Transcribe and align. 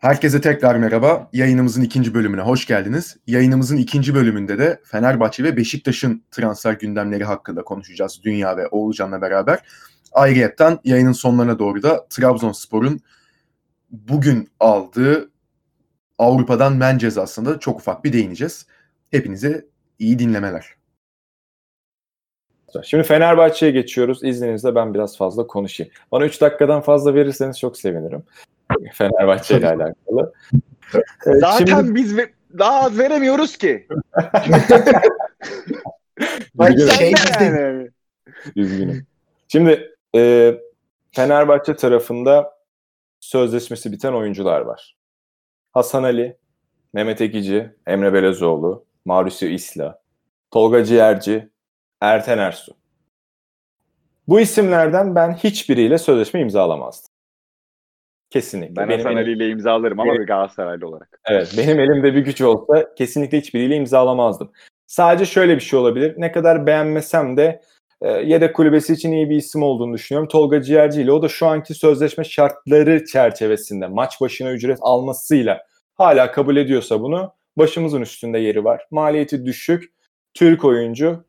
Herkese 0.00 0.40
tekrar 0.40 0.76
merhaba. 0.76 1.28
Yayınımızın 1.32 1.82
ikinci 1.82 2.14
bölümüne 2.14 2.40
hoş 2.40 2.66
geldiniz. 2.66 3.16
Yayınımızın 3.26 3.76
ikinci 3.76 4.14
bölümünde 4.14 4.58
de 4.58 4.80
Fenerbahçe 4.84 5.44
ve 5.44 5.56
Beşiktaş'ın 5.56 6.24
transfer 6.30 6.72
gündemleri 6.72 7.24
hakkında 7.24 7.62
konuşacağız 7.62 8.20
Dünya 8.24 8.56
ve 8.56 8.66
Oğulcan'la 8.68 9.22
beraber. 9.22 9.58
Ayrıyeten 10.12 10.78
yayının 10.84 11.12
sonlarına 11.12 11.58
doğru 11.58 11.82
da 11.82 12.06
Trabzonspor'un 12.10 13.00
bugün 13.90 14.48
aldığı 14.60 15.30
Avrupa'dan 16.18 16.76
men 16.76 16.98
cezasında 16.98 17.58
çok 17.58 17.78
ufak 17.78 18.04
bir 18.04 18.12
değineceğiz. 18.12 18.66
Hepinize 19.10 19.66
iyi 19.98 20.18
dinlemeler. 20.18 20.74
Şimdi 22.82 23.04
Fenerbahçe'ye 23.04 23.72
geçiyoruz. 23.72 24.24
İzninizle 24.24 24.74
ben 24.74 24.94
biraz 24.94 25.16
fazla 25.16 25.46
konuşayım. 25.46 25.92
Bana 26.12 26.24
3 26.24 26.40
dakikadan 26.40 26.80
fazla 26.80 27.14
verirseniz 27.14 27.58
çok 27.58 27.78
sevinirim. 27.78 28.22
Fenerbahçe 28.92 29.58
ile 29.58 29.68
alakalı. 29.68 30.32
Zaten 31.24 31.66
Şimdi... 31.66 31.94
biz 31.94 32.16
ve- 32.16 32.32
daha 32.58 32.82
az 32.82 32.98
veremiyoruz 32.98 33.56
ki. 33.56 33.88
şey 36.98 37.12
yani. 37.40 37.90
Üzgünüm. 38.56 39.06
Şimdi 39.48 39.96
e, 40.16 40.54
Fenerbahçe 41.12 41.76
tarafında 41.76 42.54
sözleşmesi 43.20 43.92
biten 43.92 44.12
oyuncular 44.12 44.60
var. 44.60 44.96
Hasan 45.72 46.02
Ali, 46.02 46.36
Mehmet 46.92 47.20
Ekici, 47.20 47.70
Emre 47.86 48.12
Belezoğlu, 48.12 48.84
Mauricio 49.04 49.48
Isla, 49.48 50.02
Tolga 50.50 50.84
Ciğerci, 50.84 51.50
Erten 52.00 52.38
Ersu. 52.38 52.76
Bu 54.28 54.40
isimlerden 54.40 55.14
ben 55.14 55.32
hiçbiriyle 55.32 55.98
sözleşme 55.98 56.40
imzalamazdım. 56.40 57.09
Kesinlikle. 58.30 58.76
Ben 58.76 58.88
benim 58.88 59.04
Hasan 59.04 59.16
Ali 59.16 59.32
ile 59.32 59.48
imzalarım 59.48 60.00
ama 60.00 60.14
bir 60.14 60.26
Galatasaraylı 60.26 60.88
olarak. 60.88 61.20
Evet 61.26 61.54
benim 61.58 61.80
elimde 61.80 62.14
bir 62.14 62.20
güç 62.20 62.40
olsa 62.40 62.94
kesinlikle 62.94 63.38
hiçbiriyle 63.38 63.76
imzalamazdım. 63.76 64.52
Sadece 64.86 65.26
şöyle 65.26 65.56
bir 65.56 65.60
şey 65.60 65.78
olabilir. 65.78 66.14
Ne 66.16 66.32
kadar 66.32 66.66
beğenmesem 66.66 67.36
de 67.36 67.60
e, 68.02 68.08
yedek 68.08 68.54
kulübesi 68.54 68.92
için 68.92 69.12
iyi 69.12 69.30
bir 69.30 69.36
isim 69.36 69.62
olduğunu 69.62 69.94
düşünüyorum. 69.94 70.28
Tolga 70.28 70.62
Ciğerci 70.62 71.02
ile 71.02 71.12
o 71.12 71.22
da 71.22 71.28
şu 71.28 71.46
anki 71.46 71.74
sözleşme 71.74 72.24
şartları 72.24 73.04
çerçevesinde 73.04 73.86
maç 73.86 74.20
başına 74.20 74.52
ücret 74.52 74.78
almasıyla 74.80 75.62
hala 75.94 76.32
kabul 76.32 76.56
ediyorsa 76.56 77.00
bunu 77.00 77.32
başımızın 77.56 78.00
üstünde 78.00 78.38
yeri 78.38 78.64
var. 78.64 78.86
Maliyeti 78.90 79.44
düşük, 79.44 79.92
Türk 80.34 80.64
oyuncu 80.64 81.24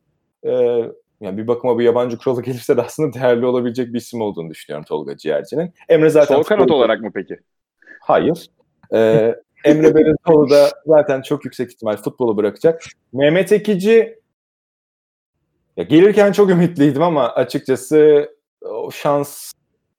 e, 0.46 0.82
yani 1.22 1.38
bir 1.38 1.48
bakıma 1.48 1.76
bu 1.76 1.82
yabancı 1.82 2.18
kuralı 2.18 2.42
gelirse 2.44 2.78
de 2.78 2.82
aslında 2.82 3.14
değerli 3.14 3.46
olabilecek 3.46 3.94
bir 3.94 3.98
isim 3.98 4.22
olduğunu 4.22 4.50
düşünüyorum 4.50 4.86
Tolga 4.86 5.18
Ciğerci'nin. 5.18 5.74
Emre 5.90 6.10
zaten 6.10 6.36
Sol 6.36 6.44
kanat 6.44 6.72
olarak 6.72 7.02
mı 7.02 7.12
peki? 7.14 7.40
Hayır. 8.02 8.50
Ee, 8.94 9.36
Emre 9.66 9.96
Belirtoğlu 9.96 10.50
da 10.50 10.70
zaten 10.86 11.22
çok 11.22 11.46
yüksek 11.46 11.72
ihtimal 11.72 11.98
futbolu 11.98 12.38
bırakacak. 12.38 12.84
Mehmet 13.14 13.52
Ekici 13.52 14.20
ya 15.78 15.84
gelirken 15.84 16.32
çok 16.32 16.50
ümitliydim 16.50 17.02
ama 17.02 17.30
açıkçası 17.30 18.30
o 18.62 18.92
şans 18.92 19.52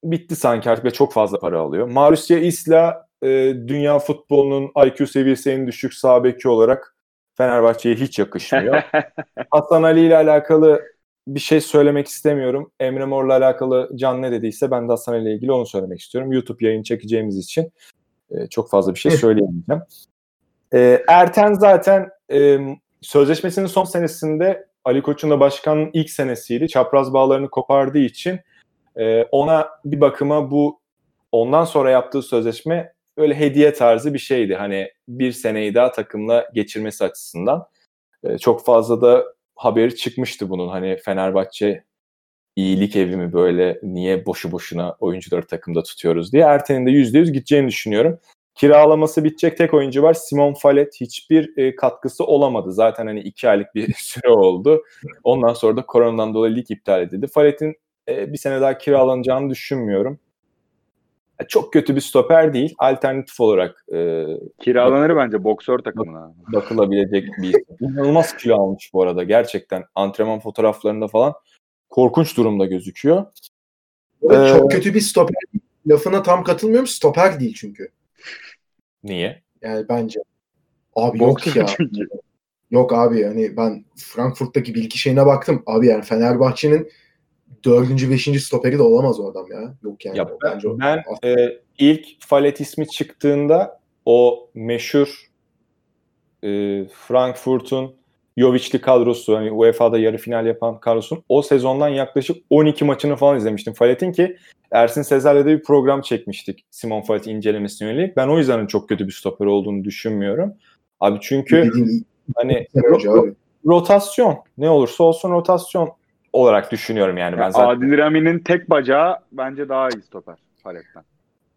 bitti 0.04 0.36
sanki 0.36 0.70
artık 0.70 0.84
ve 0.84 0.90
çok 0.90 1.12
fazla 1.12 1.38
para 1.38 1.60
alıyor. 1.60 1.88
Marusya 1.88 2.38
Isla 2.38 3.06
e, 3.22 3.28
dünya 3.66 3.98
futbolunun 3.98 4.70
IQ 4.86 5.06
seviyesi 5.06 5.50
en 5.50 5.66
düşük 5.66 5.94
sağ 5.94 6.24
beki 6.24 6.48
olarak 6.48 6.96
Fenerbahçe'ye 7.34 7.94
hiç 7.94 8.18
yakışmıyor. 8.18 8.82
Hasan 9.50 9.82
Ali 9.82 10.00
ile 10.06 10.16
alakalı 10.16 10.82
bir 11.28 11.40
şey 11.40 11.60
söylemek 11.60 12.06
istemiyorum. 12.06 12.72
Emre 12.80 13.04
Mor'la 13.04 13.36
alakalı 13.36 13.90
Can 13.94 14.22
ne 14.22 14.32
dediyse 14.32 14.70
ben 14.70 14.88
de 14.88 14.92
Hasan 14.92 15.22
ile 15.22 15.34
ilgili 15.34 15.52
onu 15.52 15.66
söylemek 15.66 16.00
istiyorum. 16.00 16.32
YouTube 16.32 16.66
yayın 16.66 16.82
çekeceğimiz 16.82 17.38
için 17.38 17.72
e, 18.30 18.46
çok 18.46 18.70
fazla 18.70 18.94
bir 18.94 18.98
şey 18.98 19.10
söyleyemeyeceğim. 19.10 19.82
E, 20.74 21.02
Erten 21.08 21.54
zaten 21.54 22.08
e, 22.32 22.58
sözleşmesinin 23.00 23.66
son 23.66 23.84
senesinde 23.84 24.66
Ali 24.84 25.02
Koç'un 25.02 25.30
da 25.30 25.40
başkanın 25.40 25.90
ilk 25.92 26.10
senesiydi. 26.10 26.68
Çapraz 26.68 27.12
bağlarını 27.12 27.50
kopardığı 27.50 27.98
için 27.98 28.40
e, 28.96 29.22
ona 29.22 29.68
bir 29.84 30.00
bakıma 30.00 30.50
bu 30.50 30.80
ondan 31.32 31.64
sonra 31.64 31.90
yaptığı 31.90 32.22
sözleşme 32.22 32.92
öyle 33.16 33.34
hediye 33.34 33.72
tarzı 33.72 34.14
bir 34.14 34.18
şeydi. 34.18 34.54
Hani 34.54 34.90
bir 35.08 35.32
seneyi 35.32 35.74
daha 35.74 35.92
takımla 35.92 36.48
geçirmesi 36.54 37.04
açısından. 37.04 37.66
E, 38.24 38.38
çok 38.38 38.64
fazla 38.64 39.00
da 39.00 39.24
haberi 39.64 39.96
çıkmıştı 39.96 40.50
bunun. 40.50 40.68
Hani 40.68 40.96
Fenerbahçe 40.96 41.84
iyilik 42.56 42.96
evi 42.96 43.16
mi 43.16 43.32
böyle 43.32 43.80
niye 43.82 44.26
boşu 44.26 44.52
boşuna 44.52 44.96
oyuncuları 45.00 45.46
takımda 45.46 45.82
tutuyoruz 45.82 46.32
diye. 46.32 46.42
Erten'in 46.42 46.86
de 46.86 46.90
%100 46.90 47.32
gideceğini 47.32 47.68
düşünüyorum. 47.68 48.18
Kiralaması 48.54 49.24
bitecek 49.24 49.58
tek 49.58 49.74
oyuncu 49.74 50.02
var. 50.02 50.14
Simon 50.14 50.54
Fallet 50.54 51.00
hiçbir 51.00 51.56
e, 51.56 51.76
katkısı 51.76 52.24
olamadı. 52.24 52.72
Zaten 52.72 53.06
hani 53.06 53.20
iki 53.20 53.48
aylık 53.48 53.74
bir 53.74 53.94
süre 53.98 54.28
oldu. 54.28 54.82
Ondan 55.24 55.54
sonra 55.54 55.76
da 55.76 55.86
koronadan 55.86 56.34
dolayı 56.34 56.56
lig 56.56 56.70
iptal 56.70 57.02
edildi. 57.02 57.26
Fallet'in 57.26 57.74
e, 58.08 58.32
bir 58.32 58.38
sene 58.38 58.60
daha 58.60 58.78
kiralanacağını 58.78 59.50
düşünmüyorum. 59.50 60.20
Çok 61.48 61.72
kötü 61.72 61.96
bir 61.96 62.00
stoper 62.00 62.54
değil. 62.54 62.74
Alternatif 62.78 63.40
olarak 63.40 63.84
e, 63.94 64.26
kiralanır 64.60 65.10
bak- 65.10 65.16
bence 65.16 65.44
boksör 65.44 65.78
takımına. 65.78 66.34
Bakılabilecek 66.52 67.28
bir 67.42 67.56
inanılmaz 67.80 68.36
kilo 68.36 68.56
almış 68.56 68.90
bu 68.92 69.02
arada. 69.02 69.24
Gerçekten 69.24 69.84
antrenman 69.94 70.40
fotoğraflarında 70.40 71.08
falan 71.08 71.34
korkunç 71.90 72.36
durumda 72.36 72.66
gözüküyor. 72.66 73.26
Ee, 74.22 74.48
çok 74.48 74.70
kötü 74.70 74.94
bir 74.94 75.00
stoper. 75.00 75.34
Lafına 75.86 76.22
tam 76.22 76.44
katılmıyorum. 76.44 76.86
Stoper 76.86 77.40
değil 77.40 77.54
çünkü. 77.54 77.88
Niye? 79.04 79.42
Yani 79.62 79.88
bence. 79.88 80.20
Abi 80.96 81.22
yok 81.22 81.56
ya. 81.56 81.66
Çünkü. 81.66 82.08
Yok 82.70 82.92
abi 82.92 83.24
hani 83.24 83.56
ben 83.56 83.84
Frankfurt'taki 83.96 84.74
bilgi 84.74 84.98
şeyine 84.98 85.26
baktım. 85.26 85.62
Abi 85.66 85.86
yani 85.86 86.04
Fenerbahçe'nin 86.04 86.88
dördüncü, 87.64 88.10
beşinci 88.10 88.40
stoperi 88.40 88.78
de 88.78 88.82
olamaz 88.82 89.20
o 89.20 89.30
adam 89.30 89.46
ya. 89.50 89.74
Yok 89.82 90.04
yani. 90.04 90.18
Ya 90.18 90.28
ben 90.28 90.36
bence 90.44 90.68
ben 90.80 91.02
e, 91.24 91.58
ilk 91.78 92.06
Falet 92.20 92.60
ismi 92.60 92.88
çıktığında 92.88 93.80
o 94.06 94.48
meşhur 94.54 95.30
e, 96.42 96.48
Frankfurt'un 96.84 97.94
Jovic'li 98.36 98.80
kadrosu 98.80 99.36
hani 99.36 99.52
UEFA'da 99.52 99.98
yarı 99.98 100.18
final 100.18 100.46
yapan 100.46 100.80
kadrosun 100.80 101.24
o 101.28 101.42
sezondan 101.42 101.88
yaklaşık 101.88 102.36
12 102.50 102.84
maçını 102.84 103.16
falan 103.16 103.36
izlemiştim 103.36 103.72
Falet'in 103.72 104.12
ki 104.12 104.36
Ersin 104.70 105.02
Sezer'le 105.02 105.44
de 105.44 105.58
bir 105.58 105.62
program 105.62 106.00
çekmiştik 106.00 106.64
Simon 106.70 107.00
Falet 107.00 107.26
incelemesine 107.26 107.88
yönelik. 107.88 108.16
Ben 108.16 108.28
o 108.28 108.38
yüzden 108.38 108.66
çok 108.66 108.88
kötü 108.88 109.06
bir 109.06 109.12
stoper 109.12 109.46
olduğunu 109.46 109.84
düşünmüyorum. 109.84 110.54
Abi 111.00 111.18
çünkü 111.20 111.70
hani 112.36 112.66
ro- 112.74 113.34
rotasyon 113.66 114.38
ne 114.58 114.70
olursa 114.70 115.04
olsun 115.04 115.30
rotasyon 115.30 115.90
olarak 116.32 116.72
düşünüyorum 116.72 117.16
yani 117.16 117.38
ben 117.38 117.50
zaten. 117.50 117.76
Adil 117.76 117.98
Rami'nin 117.98 118.38
tek 118.38 118.70
bacağı 118.70 119.16
bence 119.32 119.68
daha 119.68 119.88
iyi 119.88 120.02
stoper 120.02 120.36
Halep'ten. 120.64 121.02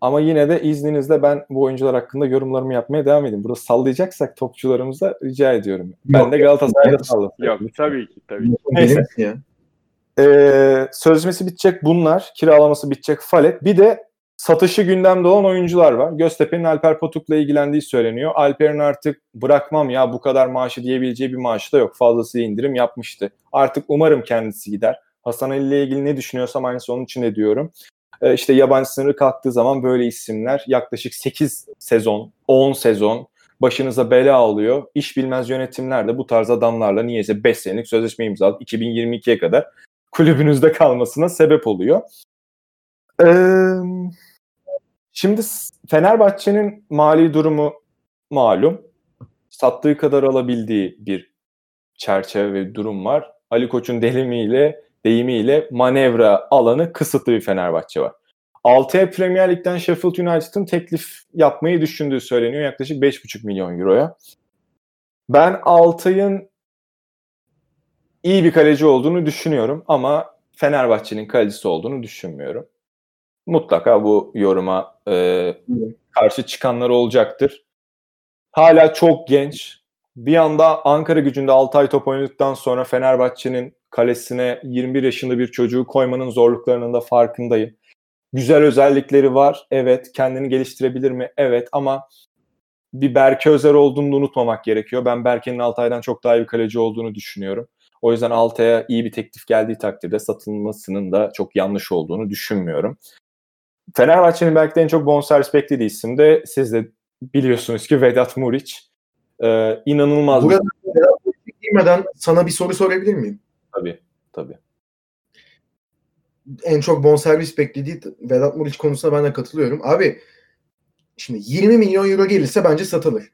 Ama 0.02 0.19
yine 0.19 0.50
de 0.50 0.62
izninizle 0.62 1.24
ben 1.24 1.46
bu 1.50 1.62
oyuncular 1.62 1.96
hakkında 1.96 2.25
yorumlarımı 2.25 2.74
yapmaya 2.74 3.06
devam 3.06 3.25
edeyim. 3.25 3.44
Burada 3.44 3.56
sallayacaksak 3.56 4.38
topçularımıza 4.38 5.13
rica 5.24 5.53
ediyorum. 5.53 5.88
Yok, 5.88 6.24
ben 6.24 6.31
de 6.31 6.38
Galatasaray'da 6.38 7.03
sallasın. 7.03 7.44
Yok 7.44 7.59
tabii 7.78 8.08
ki. 8.08 8.22
Tabii 8.28 8.52
ki. 8.52 8.58
Neyse. 8.72 9.03
Ee, 10.19 10.88
sözleşmesi 10.92 11.47
bitecek 11.47 11.84
bunlar. 11.84 12.31
Kiralaması 12.36 12.92
bitecek 12.92 13.19
Falet. 13.22 13.63
Bir 13.63 13.78
de 13.78 14.03
satışı 14.45 14.81
gündemde 14.81 15.28
olan 15.28 15.45
oyuncular 15.45 15.91
var. 15.91 16.11
Göztepe'nin 16.11 16.63
Alper 16.63 17.00
Potuk'la 17.00 17.35
ilgilendiği 17.35 17.81
söyleniyor. 17.81 18.31
Alper'in 18.35 18.79
artık 18.79 19.22
bırakmam 19.35 19.89
ya 19.89 20.13
bu 20.13 20.22
kadar 20.22 20.47
maaşı 20.47 20.83
diyebileceği 20.83 21.31
bir 21.31 21.38
maaşı 21.38 21.72
da 21.72 21.78
yok. 21.78 21.95
Fazlasıyla 21.95 22.47
indirim 22.47 22.75
yapmıştı. 22.75 23.29
Artık 23.51 23.85
umarım 23.88 24.23
kendisi 24.23 24.72
gider. 24.72 25.00
Hasan 25.23 25.50
Ali 25.50 25.67
ile 25.67 25.83
ilgili 25.83 26.06
ne 26.06 26.17
düşünüyorsam 26.17 26.66
aynısı 26.66 26.94
onun 26.94 27.03
için 27.03 27.22
de 27.22 27.35
diyorum. 27.35 27.72
Ee, 28.22 28.33
işte 28.33 28.53
yabancı 28.53 28.94
sınırı 28.94 29.16
kalktığı 29.16 29.51
zaman 29.51 29.83
böyle 29.83 30.06
isimler 30.06 30.63
yaklaşık 30.67 31.13
8 31.13 31.66
sezon, 31.79 32.31
10 32.47 32.73
sezon 32.73 33.27
başınıza 33.62 34.12
bela 34.12 34.36
alıyor. 34.36 34.83
İş 34.95 35.18
bilmez 35.18 35.50
yönetimler 35.50 36.07
de 36.07 36.18
bu 36.18 36.25
tarz 36.25 36.50
adamlarla 36.50 37.03
niyeyse 37.03 37.44
5 37.44 37.57
senelik 37.57 37.88
sözleşme 37.88 38.25
imzaladı 38.25 38.63
2022'ye 38.63 39.38
kadar 39.38 39.65
kulübünüzde 40.12 40.71
kalmasına 40.71 41.30
sebep 41.30 41.68
oluyor. 41.68 42.01
Ee, 43.24 43.25
şimdi 45.15 45.41
Fenerbahçe'nin 45.89 46.85
mali 46.89 47.33
durumu 47.33 47.73
malum. 48.31 48.81
Sattığı 49.50 49.97
kadar 49.97 50.23
alabildiği 50.23 50.95
bir 51.00 51.31
çerçeve 51.94 52.53
ve 52.53 52.75
durum 52.75 53.06
var. 53.06 53.31
Ali 53.50 53.69
Koç'un 53.69 54.01
delimiyle, 54.01 54.81
deyimiyle 55.06 55.67
manevra 55.71 56.47
alanı 56.51 56.94
kısıtlı 56.94 57.31
bir 57.31 57.41
Fenerbahçe 57.41 58.01
var. 58.01 58.12
6'ya 58.63 59.09
Premier 59.09 59.51
Lig'den 59.51 59.77
Sheffield 59.77 60.15
United'ın 60.17 60.65
teklif 60.65 61.07
yapmayı 61.33 61.81
düşündüğü 61.81 62.21
söyleniyor 62.21 62.63
yaklaşık 62.63 63.03
5,5 63.03 63.45
milyon 63.45 63.79
euroya. 63.79 64.15
Ben 65.29 65.59
Altay'ın 65.63 66.50
iyi 68.23 68.44
bir 68.44 68.51
kaleci 68.51 68.85
olduğunu 68.85 69.25
düşünüyorum 69.25 69.83
ama 69.88 70.35
Fenerbahçe'nin 70.56 71.27
kalecisi 71.27 71.68
olduğunu 71.68 72.03
düşünmüyorum. 72.03 72.68
Mutlaka 73.45 74.03
bu 74.03 74.31
yoruma 74.36 74.95
e, 75.07 75.53
karşı 76.12 76.44
çıkanlar 76.44 76.89
olacaktır. 76.89 77.65
Hala 78.51 78.94
çok 78.94 79.27
genç. 79.27 79.80
Bir 80.15 80.36
anda 80.36 80.86
Ankara 80.86 81.19
gücünde 81.19 81.51
6 81.51 81.77
ay 81.77 81.89
top 81.89 82.07
oynadıktan 82.07 82.53
sonra 82.53 82.83
Fenerbahçe'nin 82.83 83.75
kalesine 83.89 84.59
21 84.63 85.03
yaşında 85.03 85.39
bir 85.39 85.47
çocuğu 85.47 85.88
koymanın 85.88 86.30
zorluklarının 86.30 86.94
da 86.94 87.01
farkındayım. 87.01 87.75
Güzel 88.33 88.63
özellikleri 88.63 89.33
var. 89.33 89.68
Evet. 89.71 90.12
Kendini 90.12 90.50
geliştirebilir 90.50 91.12
mi? 91.12 91.31
Evet. 91.38 91.69
Ama 91.71 92.07
bir 92.94 93.15
Berke 93.15 93.50
Özer 93.50 93.74
olduğunu 93.74 94.15
unutmamak 94.15 94.63
gerekiyor. 94.63 95.06
Ben 95.06 95.25
Berke'nin 95.25 95.59
Altay'dan 95.59 96.01
çok 96.01 96.24
daha 96.24 96.36
iyi 96.36 96.42
bir 96.42 96.47
kaleci 96.47 96.80
olduğunu 96.80 97.15
düşünüyorum. 97.15 97.68
O 98.01 98.12
yüzden 98.12 98.31
Altay'a 98.31 98.86
iyi 98.88 99.06
bir 99.06 99.12
teklif 99.12 99.47
geldiği 99.47 99.77
takdirde 99.77 100.19
satılmasının 100.19 101.12
da 101.12 101.31
çok 101.33 101.56
yanlış 101.56 101.92
olduğunu 101.92 102.30
düşünmüyorum. 102.30 102.97
Fenerbahçe'nin 103.93 104.55
belki 104.55 104.75
de 104.75 104.81
en 104.81 104.87
çok 104.87 105.05
bonservis 105.05 105.53
beklediği 105.53 105.87
isim 105.87 106.17
de 106.17 106.43
siz 106.45 106.73
de 106.73 106.87
biliyorsunuz 107.21 107.87
ki 107.87 108.01
Vedat 108.01 108.37
Muriç. 108.37 108.89
Ee, 109.43 109.79
inanılmaz. 109.85 110.43
Burada 110.43 110.59
Vedat 110.85 111.25
Muriç'e 111.25 111.51
girmeden 111.61 112.03
sana 112.15 112.45
bir 112.45 112.51
soru 112.51 112.73
sorabilir 112.73 113.13
miyim? 113.13 113.39
Tabii, 113.75 113.99
tabii. 114.33 114.57
En 116.63 116.81
çok 116.81 117.03
bonservis 117.03 117.57
beklediği 117.57 117.99
Vedat 118.21 118.57
Muriç 118.57 118.77
konusuna 118.77 119.11
ben 119.11 119.23
de 119.23 119.33
katılıyorum. 119.33 119.81
Abi 119.83 120.19
şimdi 121.17 121.39
20 121.43 121.77
milyon 121.77 122.09
euro 122.09 122.25
gelirse 122.25 122.63
bence 122.63 122.85
satılır. 122.85 123.31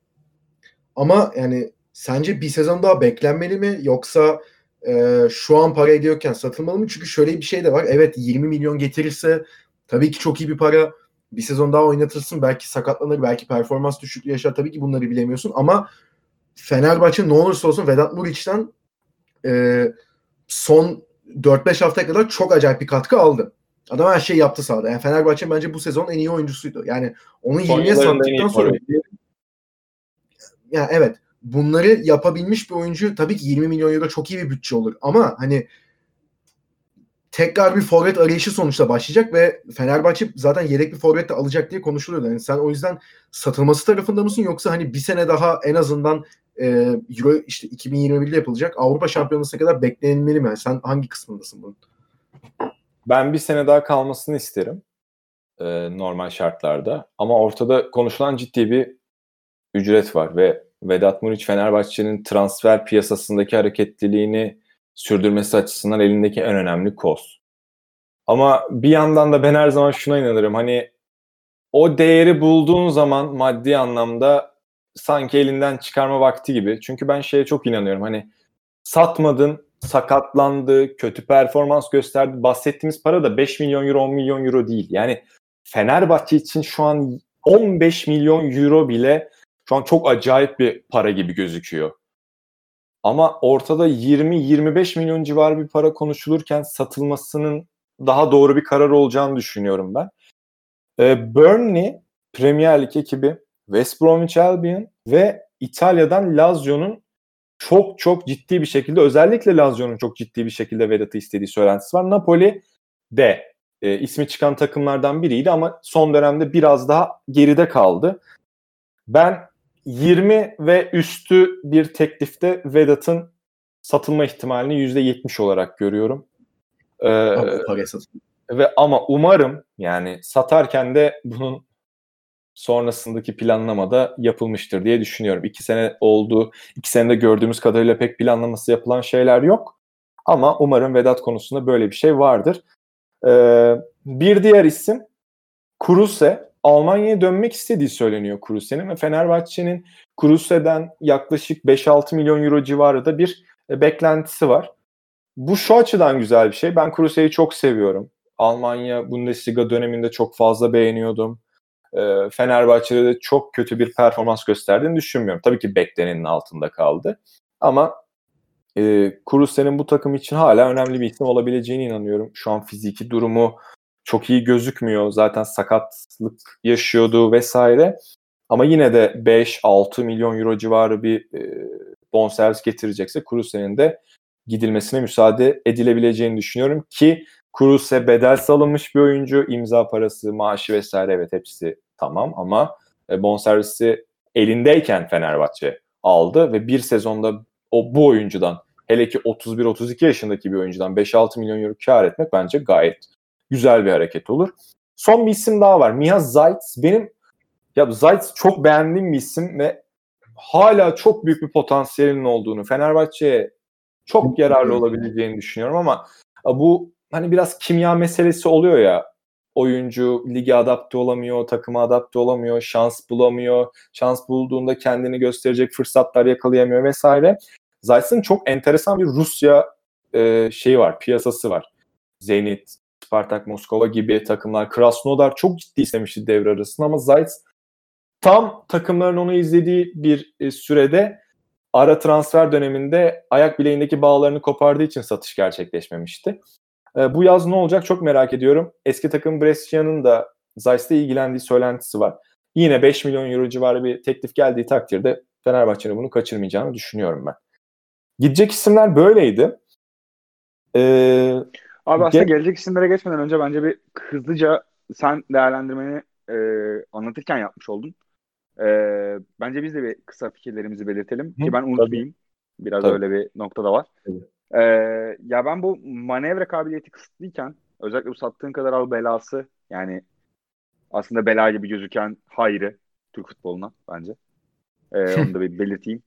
Ama 0.95 1.33
yani 1.36 1.71
sence 1.94 2.42
bir 2.42 2.50
sezon 2.50 2.83
daha 2.83 3.01
beklenmeli 3.01 3.57
mi 3.57 3.80
yoksa 3.81 4.42
e, 4.88 5.21
şu 5.30 5.57
an 5.57 5.74
para 5.74 5.92
ediyorken 5.92 6.33
satılmalı 6.33 6.80
mı? 6.80 6.88
Çünkü 6.88 7.07
şöyle 7.07 7.38
bir 7.38 7.42
şey 7.42 7.63
de 7.63 7.71
var. 7.71 7.86
Evet 7.88 8.15
20 8.18 8.48
milyon 8.48 8.77
getirirse 8.77 9.45
tabii 9.92 10.12
ki 10.12 10.20
çok 10.20 10.42
iyi 10.42 10.50
bir 10.50 10.58
para. 10.58 10.92
Bir 11.32 11.42
sezon 11.42 11.74
daha 11.74 11.84
oynatırsın. 11.84 12.42
Belki 12.42 12.70
sakatlanır. 12.70 13.22
Belki 13.22 13.48
performans 13.48 14.02
düşüklüğü 14.02 14.32
yaşar. 14.32 14.56
Tabii 14.56 14.72
ki 14.72 14.82
bunları 14.82 15.02
bilemiyorsun. 15.02 15.52
Ama 15.56 15.90
Fenerbahçe 16.56 17.28
ne 17.28 17.34
olursa 17.34 17.68
olsun 17.68 17.88
Vedat 17.88 18.14
Muriç'ten 18.14 18.74
e, 19.46 19.86
son 20.48 21.04
4-5 21.42 21.84
haftaya 21.84 22.08
kadar 22.08 22.30
çok 22.30 22.54
acayip 22.54 22.82
bir 22.82 22.88
katkı 22.88 23.20
aldı. 23.20 23.54
Adam 23.90 24.14
her 24.14 24.20
şeyi 24.20 24.40
yaptı 24.40 24.64
sahada. 24.64 24.90
Yani 24.90 25.02
Fenerbahçe 25.02 25.50
bence 25.50 25.74
bu 25.74 25.80
sezon 25.80 26.08
en 26.08 26.18
iyi 26.18 26.30
oyuncusuydu. 26.30 26.86
Yani 26.86 27.16
onu 27.42 27.62
20'ye 27.62 27.96
sattıktan 27.96 28.48
sonra 28.48 28.72
yani 30.72 30.88
evet 30.92 31.16
bunları 31.44 31.88
yapabilmiş 31.88 32.70
bir 32.70 32.76
oyuncu 32.76 33.16
tabii 33.16 33.38
ki 33.38 33.48
20 33.48 33.68
milyon 33.68 33.94
euro 33.94 34.08
çok 34.08 34.32
iyi 34.32 34.44
bir 34.44 34.50
bütçe 34.50 34.76
olur 34.76 34.96
ama 35.02 35.36
hani 35.38 35.68
tekrar 37.31 37.75
bir 37.75 37.81
forvet 37.81 38.18
arayışı 38.18 38.51
sonuçta 38.51 38.89
başlayacak 38.89 39.33
ve 39.33 39.62
Fenerbahçe 39.74 40.30
zaten 40.36 40.68
yedek 40.68 40.94
bir 40.94 40.98
forvet 40.98 41.30
de 41.30 41.33
alacak 41.33 41.72
diye 41.72 41.81
konuşuluyordu. 41.81 42.28
Yani 42.28 42.39
sen 42.39 42.57
o 42.57 42.69
yüzden 42.69 43.00
satılması 43.31 43.86
tarafında 43.86 44.24
mısın 44.24 44.42
yoksa 44.42 44.72
hani 44.72 44.94
bir 44.94 45.00
sene 45.00 45.28
daha 45.28 45.60
en 45.63 45.75
azından 45.75 46.25
e, 46.62 46.68
Euro 47.19 47.33
işte 47.48 47.68
2021'de 47.68 48.36
yapılacak 48.36 48.74
Avrupa 48.78 49.07
Şampiyonası'na 49.07 49.60
kadar 49.60 49.81
beklenilmeli 49.81 50.39
mi? 50.39 50.48
Yani 50.48 50.57
sen 50.57 50.80
hangi 50.83 51.10
kısmındasın 51.10 51.63
bunun? 51.63 51.75
Ben 53.07 53.34
bir 53.34 53.38
sene 53.38 53.68
daha 53.68 53.84
kalmasını 53.84 54.36
isterim 54.36 54.81
e, 55.60 55.98
normal 55.98 56.30
şartlarda 56.30 57.10
ama 57.18 57.39
ortada 57.39 57.92
konuşulan 57.92 58.38
ciddi 58.38 58.72
bir 58.72 58.95
ücret 59.74 60.16
var 60.16 60.36
ve 60.36 60.63
Vedat 60.84 61.24
Muriç 61.24 61.45
Fenerbahçe'nin 61.45 62.24
transfer 62.24 62.86
piyasasındaki 62.86 63.56
hareketliliğini 63.56 64.61
sürdürmesi 64.96 65.58
açısından 65.58 66.00
elindeki 66.00 66.42
en 66.42 66.56
önemli 66.56 66.96
koz. 66.96 67.42
Ama 68.28 68.64
bir 68.72 68.90
yandan 68.90 69.34
da 69.34 69.44
ben 69.44 69.56
her 69.56 69.70
zaman 69.70 69.92
şuna 69.92 70.20
inanırım. 70.20 70.56
Hani 70.56 70.92
o 71.72 71.98
değeri 71.98 72.42
bulduğun 72.42 72.90
zaman 72.90 73.36
maddi 73.36 73.78
anlamda 73.78 74.56
sanki 74.96 75.38
elinden 75.38 75.78
çıkarma 75.78 76.20
vakti 76.20 76.54
gibi. 76.54 76.80
Çünkü 76.82 77.08
ben 77.08 77.22
şeye 77.22 77.46
çok 77.46 77.68
inanıyorum. 77.68 78.02
Hani 78.02 78.30
satmadın, 78.84 79.66
sakatlandı, 79.80 80.98
kötü 80.98 81.26
performans 81.26 81.90
gösterdi. 81.90 82.44
Bahsettiğimiz 82.44 83.04
para 83.04 83.24
da 83.24 83.38
5 83.38 83.60
milyon 83.60 83.88
euro, 83.88 84.02
10 84.02 84.14
milyon 84.14 84.46
euro 84.46 84.68
değil. 84.68 84.88
Yani 84.90 85.24
Fenerbahçe 85.64 86.36
için 86.36 86.62
şu 86.62 86.84
an 86.84 87.20
15 87.46 88.08
milyon 88.08 88.52
euro 88.52 88.90
bile 88.90 89.30
şu 89.70 89.76
an 89.76 89.84
çok 89.84 90.10
acayip 90.10 90.60
bir 90.60 90.84
para 90.90 91.12
gibi 91.12 91.34
gözüküyor. 91.36 91.92
Ama 93.03 93.39
ortada 93.42 93.88
20-25 93.88 95.00
milyon 95.00 95.24
civarı 95.24 95.57
bir 95.57 95.68
para 95.68 95.94
konuşulurken 95.94 96.62
satılmasının 96.62 97.68
daha 98.00 98.31
doğru 98.31 98.56
bir 98.56 98.63
karar 98.63 98.89
olacağını 98.89 99.36
düşünüyorum 99.36 99.95
ben. 99.95 100.09
Ee, 101.00 101.36
Burnley 101.36 101.95
Premier 102.33 102.81
Lig 102.81 102.98
ekibi 102.98 103.38
West 103.65 104.01
Bromwich 104.01 104.38
Albion 104.38 104.88
ve 105.07 105.42
İtalya'dan 105.59 106.38
Lazio'nun 106.38 107.03
çok 107.57 108.00
çok 108.00 108.27
ciddi 108.27 108.62
bir 108.62 108.65
şekilde 108.65 109.01
özellikle 109.01 109.57
Lazio'nun 109.57 109.98
çok 109.98 110.18
ciddi 110.18 110.45
bir 110.45 110.50
şekilde 110.50 110.89
Vedat'ı 110.89 111.18
istediği 111.18 111.48
söylentisi 111.48 111.98
var. 111.98 112.09
Napoli 112.09 112.63
de 113.12 113.53
e, 113.81 114.00
ismi 114.00 114.27
çıkan 114.27 114.56
takımlardan 114.56 115.24
biriydi 115.24 115.51
ama 115.51 115.80
son 115.83 116.13
dönemde 116.13 116.53
biraz 116.53 116.89
daha 116.89 117.09
geride 117.31 117.69
kaldı. 117.69 118.19
Ben 119.07 119.50
20 119.86 120.56
ve 120.60 120.89
üstü 120.94 121.60
bir 121.63 121.94
teklifte 121.94 122.62
Vedat'ın 122.66 123.31
satılma 123.81 124.25
ihtimalini 124.25 124.74
%70 124.74 125.42
olarak 125.42 125.78
görüyorum. 125.78 126.25
Ee, 127.00 127.10
ve 128.51 128.74
ama 128.78 129.06
umarım 129.07 129.63
yani 129.78 130.19
satarken 130.24 130.95
de 130.95 131.22
bunun 131.25 131.66
sonrasındaki 132.54 133.38
planlamada 133.38 134.16
yapılmıştır 134.18 134.86
diye 134.86 135.00
düşünüyorum. 135.00 135.45
İki 135.45 135.63
sene 135.63 135.98
oldu. 136.01 136.51
İki 136.75 136.92
senede 136.92 137.16
gördüğümüz 137.16 137.60
kadarıyla 137.60 137.98
pek 137.98 138.18
planlaması 138.18 138.72
yapılan 138.72 139.01
şeyler 139.01 139.42
yok. 139.42 139.80
Ama 140.25 140.57
umarım 140.57 140.94
Vedat 140.94 141.22
konusunda 141.22 141.68
böyle 141.68 141.92
bir 141.92 141.95
şey 141.95 142.18
vardır. 142.18 142.63
Ee, 143.27 143.75
bir 144.06 144.44
diğer 144.44 144.66
isim 144.66 145.01
Kruse. 145.80 146.50
Almanya'ya 146.63 147.22
dönmek 147.22 147.54
istediği 147.54 147.90
söyleniyor 147.90 148.42
Kruse'nin 148.42 148.90
ve 148.90 148.96
Fenerbahçe'nin 148.96 149.86
Kruse'den 150.22 150.90
yaklaşık 151.02 151.66
5-6 151.66 152.16
milyon 152.16 152.44
euro 152.44 152.63
civarı 152.63 153.06
da 153.06 153.18
bir 153.18 153.44
e, 153.69 153.81
beklentisi 153.81 154.50
var. 154.50 154.72
Bu 155.38 155.58
şu 155.58 155.75
açıdan 155.75 156.19
güzel 156.19 156.48
bir 156.48 156.56
şey. 156.56 156.75
Ben 156.75 156.92
Kruse'yi 156.92 157.31
çok 157.31 157.54
seviyorum. 157.54 158.12
Almanya 158.38 159.12
Bundesliga 159.12 159.69
döneminde 159.69 160.12
çok 160.12 160.36
fazla 160.36 160.74
beğeniyordum. 160.74 161.40
E, 161.94 162.30
Fenerbahçe'de 162.31 163.06
de 163.06 163.19
çok 163.19 163.54
kötü 163.54 163.80
bir 163.80 163.94
performans 163.94 164.44
gösterdiğini 164.44 164.96
düşünmüyorum. 164.96 165.42
Tabii 165.44 165.60
ki 165.60 165.75
beklenenin 165.75 166.24
altında 166.24 166.72
kaldı. 166.72 167.20
Ama 167.60 167.96
e, 168.77 169.13
Kruse'nin 169.25 169.80
bu 169.80 169.86
takım 169.86 170.15
için 170.15 170.36
hala 170.36 170.70
önemli 170.70 171.00
bir 171.00 171.12
isim 171.12 171.27
olabileceğine 171.27 171.84
inanıyorum. 171.84 172.32
Şu 172.34 172.51
an 172.51 172.65
fiziki 172.65 173.10
durumu 173.10 173.56
çok 174.12 174.30
iyi 174.30 174.44
gözükmüyor. 174.44 175.12
Zaten 175.12 175.44
sakatlık 175.44 176.60
yaşıyordu 176.63 177.32
vesaire. 177.32 177.98
Ama 178.50 178.65
yine 178.65 178.94
de 178.94 179.13
5-6 179.25 180.03
milyon 180.03 180.39
euro 180.39 180.58
civarı 180.58 181.03
bir 181.03 181.34
e, 181.34 181.68
bonservis 182.13 182.62
getirecekse 182.62 183.24
Kruse'nin 183.24 183.77
de 183.77 184.00
gidilmesine 184.48 185.01
müsaade 185.01 185.62
edilebileceğini 185.65 186.38
düşünüyorum 186.38 186.86
ki 186.89 187.25
Kruse 187.53 188.08
bedel 188.08 188.38
salınmış 188.38 188.96
bir 188.96 189.00
oyuncu. 189.00 189.46
imza 189.50 189.88
parası, 189.88 190.34
maaşı 190.34 190.74
vesaire 190.74 191.13
evet 191.13 191.34
hepsi 191.34 191.80
tamam 191.98 192.34
ama 192.38 192.75
e, 193.10 193.24
bonservisi 193.24 194.06
elindeyken 194.36 195.08
Fenerbahçe 195.08 195.80
aldı 196.03 196.53
ve 196.53 196.68
bir 196.68 196.80
sezonda 196.80 197.46
o 197.72 197.96
bu 197.96 198.08
oyuncudan 198.08 198.58
hele 198.88 199.10
ki 199.10 199.18
31-32 199.18 200.06
yaşındaki 200.06 200.51
bir 200.51 200.58
oyuncudan 200.58 200.96
5-6 200.96 201.39
milyon 201.39 201.63
euro 201.63 201.74
kar 201.86 202.06
etmek 202.06 202.34
bence 202.34 202.58
gayet 202.58 203.12
güzel 203.51 203.86
bir 203.86 203.91
hareket 203.91 204.29
olur. 204.29 204.50
Son 204.96 205.25
bir 205.25 205.31
isim 205.31 205.62
daha 205.62 205.79
var. 205.79 205.91
Miha 205.91 206.20
Zayt. 206.20 206.58
Benim 206.77 207.13
ya 207.75 207.91
Zayt 207.91 208.31
çok 208.36 208.63
beğendiğim 208.63 209.13
bir 209.13 209.17
isim 209.17 209.60
ve 209.60 209.84
hala 210.36 210.96
çok 210.96 211.25
büyük 211.25 211.41
bir 211.41 211.51
potansiyelinin 211.51 212.25
olduğunu, 212.25 212.63
Fenerbahçe'ye 212.63 213.51
çok 214.05 214.39
yararlı 214.39 214.75
olabileceğini 214.75 215.38
düşünüyorum 215.38 215.77
ama 215.77 216.08
bu 216.46 216.91
hani 217.12 217.31
biraz 217.31 217.58
kimya 217.58 217.96
meselesi 217.96 218.48
oluyor 218.50 218.77
ya. 218.77 219.12
Oyuncu 219.55 220.25
lige 220.29 220.55
adapte 220.55 220.98
olamıyor, 220.98 221.48
takıma 221.48 221.84
adapte 221.84 222.20
olamıyor, 222.20 222.62
şans 222.62 223.10
bulamıyor. 223.10 223.67
Şans 223.93 224.29
bulduğunda 224.29 224.77
kendini 224.77 225.20
gösterecek 225.20 225.72
fırsatlar 225.72 226.25
yakalayamıyor 226.25 226.84
vesaire. 226.84 227.38
Zayt'ın 227.81 228.22
çok 228.22 228.50
enteresan 228.50 229.00
bir 229.00 229.05
Rusya 229.05 229.65
e, 230.13 230.50
şeyi 230.51 230.79
var, 230.79 231.00
piyasası 231.00 231.50
var. 231.50 231.74
Zenit, 232.20 232.75
Spartak 233.12 233.48
Moskova 233.48 233.88
gibi 233.88 234.24
takımlar. 234.24 234.70
Krasnodar 234.70 235.36
çok 235.36 235.60
ciddi 235.60 235.82
istemişti 235.82 236.27
devre 236.27 236.50
arasında 236.50 236.86
ama 236.86 236.98
Zayt 236.98 237.30
tam 238.22 238.65
takımların 238.68 239.18
onu 239.18 239.34
izlediği 239.34 239.91
bir 239.96 240.34
e, 240.39 240.51
sürede 240.51 241.20
ara 241.74 242.00
transfer 242.00 242.51
döneminde 242.51 243.25
ayak 243.30 243.60
bileğindeki 243.60 244.01
bağlarını 244.01 244.41
kopardığı 244.41 244.84
için 244.84 245.01
satış 245.01 245.36
gerçekleşmemişti. 245.36 246.39
E, 246.98 247.13
bu 247.13 247.24
yaz 247.24 247.46
ne 247.46 247.56
olacak 247.56 247.86
çok 247.86 248.01
merak 248.01 248.34
ediyorum. 248.34 248.74
Eski 248.86 249.10
takım 249.10 249.41
Brescia'nın 249.41 250.03
da 250.03 250.27
Zeiss'le 250.58 250.91
ilgilendiği 250.91 251.39
söylentisi 251.39 252.00
var. 252.00 252.15
Yine 252.56 252.82
5 252.82 253.06
milyon 253.06 253.32
euro 253.32 253.50
civarı 253.50 253.84
bir 253.84 254.03
teklif 254.03 254.36
geldiği 254.36 254.65
takdirde 254.65 255.24
Fenerbahçe'nin 255.44 255.98
bunu 255.98 256.10
kaçırmayacağını 256.10 256.74
düşünüyorum 256.74 257.25
ben. 257.25 257.36
Gidecek 258.20 258.51
isimler 258.51 258.96
böyleydi. 258.96 259.60
Ee, 260.75 261.36
Abi 261.91 262.05
aslında 262.05 262.24
Ge- 262.24 262.29
gelecek 262.29 262.57
isimlere 262.57 262.88
geçmeden 262.88 263.19
önce 263.19 263.39
bence 263.39 263.63
bir 263.63 263.79
hızlıca 264.00 264.63
sen 264.95 265.24
değerlendirmeni 265.33 266.01
e, 266.29 266.36
anlatırken 266.91 267.38
yapmış 267.38 267.69
oldun. 267.69 267.95
E, 268.62 268.65
bence 269.39 269.63
biz 269.63 269.75
de 269.75 269.83
bir 269.83 269.95
kısa 270.05 270.29
fikirlerimizi 270.31 270.88
belirtelim 270.88 271.33
Hı, 271.39 271.43
ki 271.43 271.53
ben 271.53 271.63
unutmayayım. 271.63 272.15
Biraz 272.60 272.83
Tabii. 272.83 272.88
öyle 272.88 273.12
bir 273.12 273.29
nokta 273.36 273.63
da 273.63 273.74
var. 273.74 273.88
Tabii. 274.05 274.27
E, 274.55 274.60
ya 275.27 275.45
ben 275.45 275.63
bu 275.63 275.77
manevra 275.86 276.48
kabiliyeti 276.48 276.91
kısıtlıyken 276.91 277.55
özellikle 277.79 278.10
bu 278.10 278.15
sattığın 278.15 278.51
kadar 278.51 278.74
al 278.74 278.91
belası 278.91 279.50
yani 279.69 280.03
aslında 280.91 281.25
bela 281.25 281.51
gibi 281.51 281.69
gözüken 281.69 282.17
hayrı 282.27 282.77
Türk 283.13 283.27
futboluna 283.29 283.74
bence. 283.91 284.15
E, 284.93 285.15
onu 285.15 285.36
da 285.36 285.41
bir 285.41 285.57
belirteyim. 285.60 286.03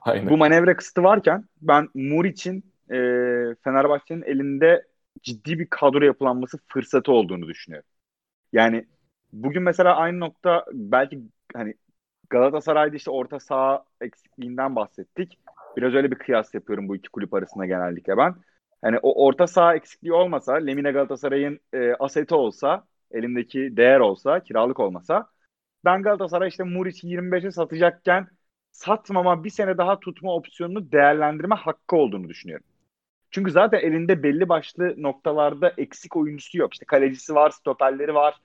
aynen. 0.00 0.30
Bu 0.30 0.36
manevra 0.36 0.76
kısıtı 0.76 1.02
varken 1.02 1.44
ben 1.62 1.88
Muriç'in 1.94 2.72
e, 2.90 3.54
Fenerbahçe'nin 3.64 4.22
elinde 4.22 4.86
ciddi 5.22 5.58
bir 5.58 5.66
kadro 5.70 6.04
yapılanması 6.04 6.58
fırsatı 6.68 7.12
olduğunu 7.12 7.48
düşünüyorum. 7.48 7.88
Yani 8.52 8.86
bugün 9.32 9.62
mesela 9.62 9.96
aynı 9.96 10.20
nokta 10.20 10.64
belki 10.72 11.20
hani 11.54 11.74
Galatasaray'da 12.30 12.96
işte 12.96 13.10
orta 13.10 13.40
saha 13.40 13.84
eksikliğinden 14.00 14.76
bahsettik. 14.76 15.38
Biraz 15.76 15.94
öyle 15.94 16.10
bir 16.10 16.16
kıyas 16.18 16.54
yapıyorum 16.54 16.88
bu 16.88 16.96
iki 16.96 17.08
kulüp 17.10 17.34
arasında 17.34 17.66
genellikle 17.66 18.16
ben. 18.16 18.34
Hani 18.82 18.98
o 19.02 19.26
orta 19.26 19.46
saha 19.46 19.76
eksikliği 19.76 20.12
olmasa, 20.12 20.54
Lemine 20.54 20.92
Galatasaray'ın 20.92 21.60
e, 21.72 21.94
aseti 21.94 22.34
olsa, 22.34 22.86
elindeki 23.10 23.76
değer 23.76 24.00
olsa, 24.00 24.40
kiralık 24.40 24.80
olmasa 24.80 25.30
ben 25.84 26.02
Galatasaray 26.02 26.48
işte 26.48 26.64
Muriç'i 26.64 27.06
25'e 27.08 27.50
satacakken 27.50 28.28
satmama 28.72 29.44
bir 29.44 29.50
sene 29.50 29.78
daha 29.78 30.00
tutma 30.00 30.34
opsiyonunu 30.34 30.92
değerlendirme 30.92 31.54
hakkı 31.54 31.96
olduğunu 31.96 32.28
düşünüyorum. 32.28 32.66
Çünkü 33.30 33.50
zaten 33.50 33.78
elinde 33.78 34.22
belli 34.22 34.48
başlı 34.48 34.94
noktalarda 35.02 35.74
eksik 35.76 36.16
oyuncusu 36.16 36.58
yok. 36.58 36.72
İşte 36.72 36.86
kalecisi 36.86 37.34
var, 37.34 37.50
stoperleri 37.50 38.14
var. 38.14 38.40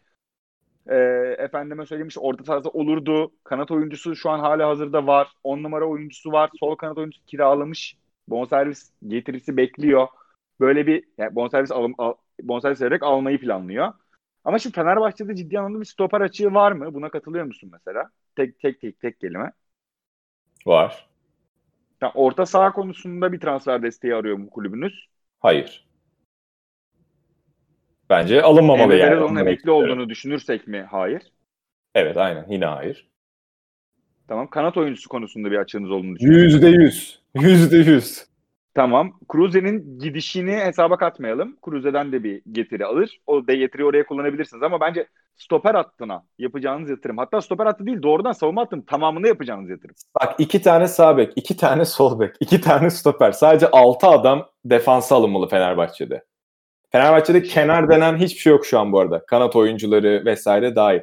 Ee, 0.88 0.96
efendime 1.40 1.86
söyleyeyim 1.86 2.08
işte 2.08 2.20
orta 2.20 2.44
sahada 2.44 2.70
olurdu. 2.70 3.32
Kanat 3.44 3.72
oyuncusu 3.72 4.16
şu 4.16 4.30
an 4.30 4.40
hala 4.40 4.70
hazırda 4.70 5.08
var. 5.08 5.34
10 5.44 5.64
numara 5.64 5.86
oyuncusu 5.86 6.32
var. 6.32 6.50
Sol 6.60 6.76
kanat 6.76 6.98
oyuncusu 6.98 7.26
kiralamış. 7.26 7.98
Bonservis 8.28 8.92
getirisi 9.08 9.58
bekliyor. 9.58 10.08
Böyle 10.60 10.88
bir 10.88 11.04
yani 11.18 11.36
bonservis 11.36 11.72
alım, 11.72 11.96
al, 11.98 12.14
bonservis 12.42 12.82
vererek 12.82 13.04
almayı 13.04 13.40
planlıyor. 13.40 13.94
Ama 14.44 14.60
şimdi 14.60 14.76
Fenerbahçe'de 14.76 15.36
ciddi 15.36 15.60
anlamda 15.60 15.80
bir 15.80 15.86
stoper 15.86 16.22
açığı 16.22 16.54
var 16.54 16.72
mı? 16.72 16.94
Buna 16.94 17.10
katılıyor 17.10 17.46
musun 17.46 17.70
mesela? 17.74 18.10
Tek 18.36 18.60
tek 18.60 18.82
tek 18.82 19.00
tek 19.00 19.20
kelime. 19.20 19.52
Var. 20.66 21.13
Yani 22.04 22.12
orta 22.16 22.46
saha 22.46 22.72
konusunda 22.72 23.32
bir 23.32 23.40
transfer 23.40 23.84
desteği 23.84 24.16
arıyor 24.16 24.38
mu 24.38 24.50
kulübünüz? 24.50 25.08
Hayır. 25.40 25.86
Bence 28.10 28.42
alınmamalı 28.42 28.84
Emre 28.84 28.98
yani. 28.98 29.24
Ondan 29.24 29.42
emekli 29.48 29.72
olduğunu 29.72 30.10
düşünürsek 30.10 30.68
mi? 30.68 30.88
Hayır. 30.92 31.22
Evet 31.96 32.18
aynen 32.18 32.46
yine 32.50 32.66
hayır. 32.66 33.08
Tamam. 34.28 34.50
Kanat 34.50 34.78
oyuncusu 34.78 35.10
konusunda 35.10 35.52
bir 35.52 35.58
açığınız 35.58 35.92
olduğunu 35.92 36.16
düşünüyorum. 36.16 36.44
Yüzde 36.44 36.68
yüz. 36.68 37.22
Yüzde 37.36 37.78
yüz. 37.78 38.26
Tamam. 38.74 39.20
Cruze'nin 39.32 40.00
gidişini 40.00 40.56
hesaba 40.56 40.98
katmayalım. 40.98 41.58
Cruze'den 41.66 42.12
de 42.12 42.24
bir 42.24 42.42
getiri 42.52 42.86
alır. 42.86 43.20
O 43.28 43.48
da 43.48 43.54
getiriyi 43.54 43.86
oraya 43.86 44.06
kullanabilirsiniz 44.06 44.64
ama 44.64 44.82
bence 44.82 45.08
stoper 45.36 45.76
hattına 45.76 46.24
yapacağınız 46.40 46.90
yatırım. 46.90 47.18
Hatta 47.18 47.42
stoper 47.42 47.66
hattı 47.66 47.86
değil 47.86 48.02
doğrudan 48.04 48.32
savunma 48.32 48.62
hattının 48.62 48.82
tamamına 48.82 49.28
yapacağınız 49.28 49.70
yatırım. 49.70 49.96
Bak 50.22 50.36
iki 50.38 50.62
tane 50.62 50.88
sağ 50.88 51.18
bek, 51.18 51.34
iki 51.36 51.58
tane 51.58 51.86
sol 51.86 52.20
bek, 52.20 52.36
iki 52.40 52.62
tane 52.62 52.90
stoper. 52.90 53.32
Sadece 53.32 53.68
altı 53.72 54.08
adam 54.08 54.50
defansa 54.66 55.16
alınmalı 55.16 55.48
Fenerbahçe'de. 55.48 56.24
Fenerbahçe'de 56.92 57.44
kenar 57.44 57.90
denen 57.90 58.18
hiçbir 58.18 58.40
şey 58.40 58.52
yok 58.52 58.66
şu 58.66 58.80
an 58.80 58.92
bu 58.92 59.00
arada. 59.00 59.26
Kanat 59.26 59.56
oyuncuları 59.56 60.24
vesaire 60.26 60.76
dahil. 60.76 61.02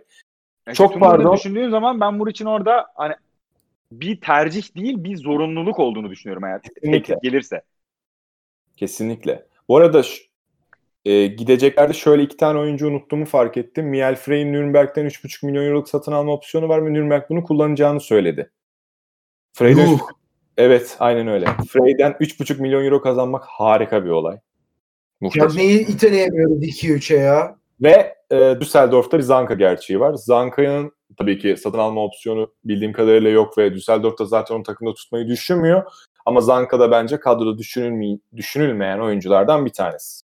Yani 0.66 0.76
Çok 0.76 1.00
pardon. 1.00 1.36
Düşündüğün 1.36 1.70
zaman 1.70 2.00
ben 2.00 2.14
Muriç'in 2.14 2.46
orada 2.46 2.86
hani 2.94 3.14
bir 3.92 4.20
tercih 4.20 4.76
değil 4.76 5.04
bir 5.04 5.16
zorunluluk 5.16 5.78
olduğunu 5.78 6.10
düşünüyorum 6.10 6.44
eğer 6.44 6.62
Kesinlikle. 6.62 7.16
gelirse. 7.22 7.62
Kesinlikle. 8.76 9.46
Bu 9.68 9.76
arada 9.76 10.02
şu- 10.02 10.29
e, 11.04 11.26
gideceklerde 11.26 11.92
şöyle 11.92 12.22
iki 12.22 12.36
tane 12.36 12.58
oyuncu 12.58 12.86
unuttuğumu 12.88 13.24
fark 13.24 13.56
ettim. 13.56 13.86
Miel 13.88 14.16
Frey'in 14.16 14.52
Nürnberg'den 14.52 15.06
3,5 15.06 15.46
milyon 15.46 15.64
euroluk 15.64 15.88
satın 15.88 16.12
alma 16.12 16.32
opsiyonu 16.32 16.68
var 16.68 16.86
ve 16.86 16.92
Nürnberg 16.92 17.22
bunu 17.30 17.44
kullanacağını 17.44 18.00
söyledi. 18.00 18.50
Frey'den 19.52 19.86
Yuh. 19.86 19.98
Evet, 20.56 20.96
aynen 21.00 21.28
öyle. 21.28 21.46
Frey'den 21.68 22.12
3,5 22.12 22.60
milyon 22.62 22.84
euro 22.84 23.00
kazanmak 23.00 23.44
harika 23.44 24.04
bir 24.04 24.10
olay. 24.10 24.34
Ya 24.34 24.40
Muhteşem. 25.20 25.56
neyi 25.56 25.86
iteleyemiyoruz 25.86 26.62
2-3'e 26.62 27.16
ya? 27.16 27.56
Ve 27.82 28.14
e, 28.30 28.56
Düsseldorf'ta 28.60 29.18
bir 29.18 29.22
Zanka 29.22 29.54
gerçeği 29.54 30.00
var. 30.00 30.14
Zanka'nın 30.14 30.92
tabii 31.18 31.38
ki 31.38 31.56
satın 31.56 31.78
alma 31.78 32.04
opsiyonu 32.04 32.52
bildiğim 32.64 32.92
kadarıyla 32.92 33.30
yok 33.30 33.58
ve 33.58 33.74
Düsseldorf'ta 33.74 34.24
zaten 34.24 34.54
onu 34.54 34.62
takımda 34.62 34.94
tutmayı 34.94 35.28
düşünmüyor. 35.28 35.82
Ama 36.26 36.40
Zanka 36.40 36.80
da 36.80 36.90
bence 36.90 37.20
kadroda 37.20 37.58
düşünülmey- 37.58 38.20
düşünülmeyen 38.36 38.98
oyunculardan 38.98 39.66
bir 39.66 39.72
tanesi. 39.72 40.29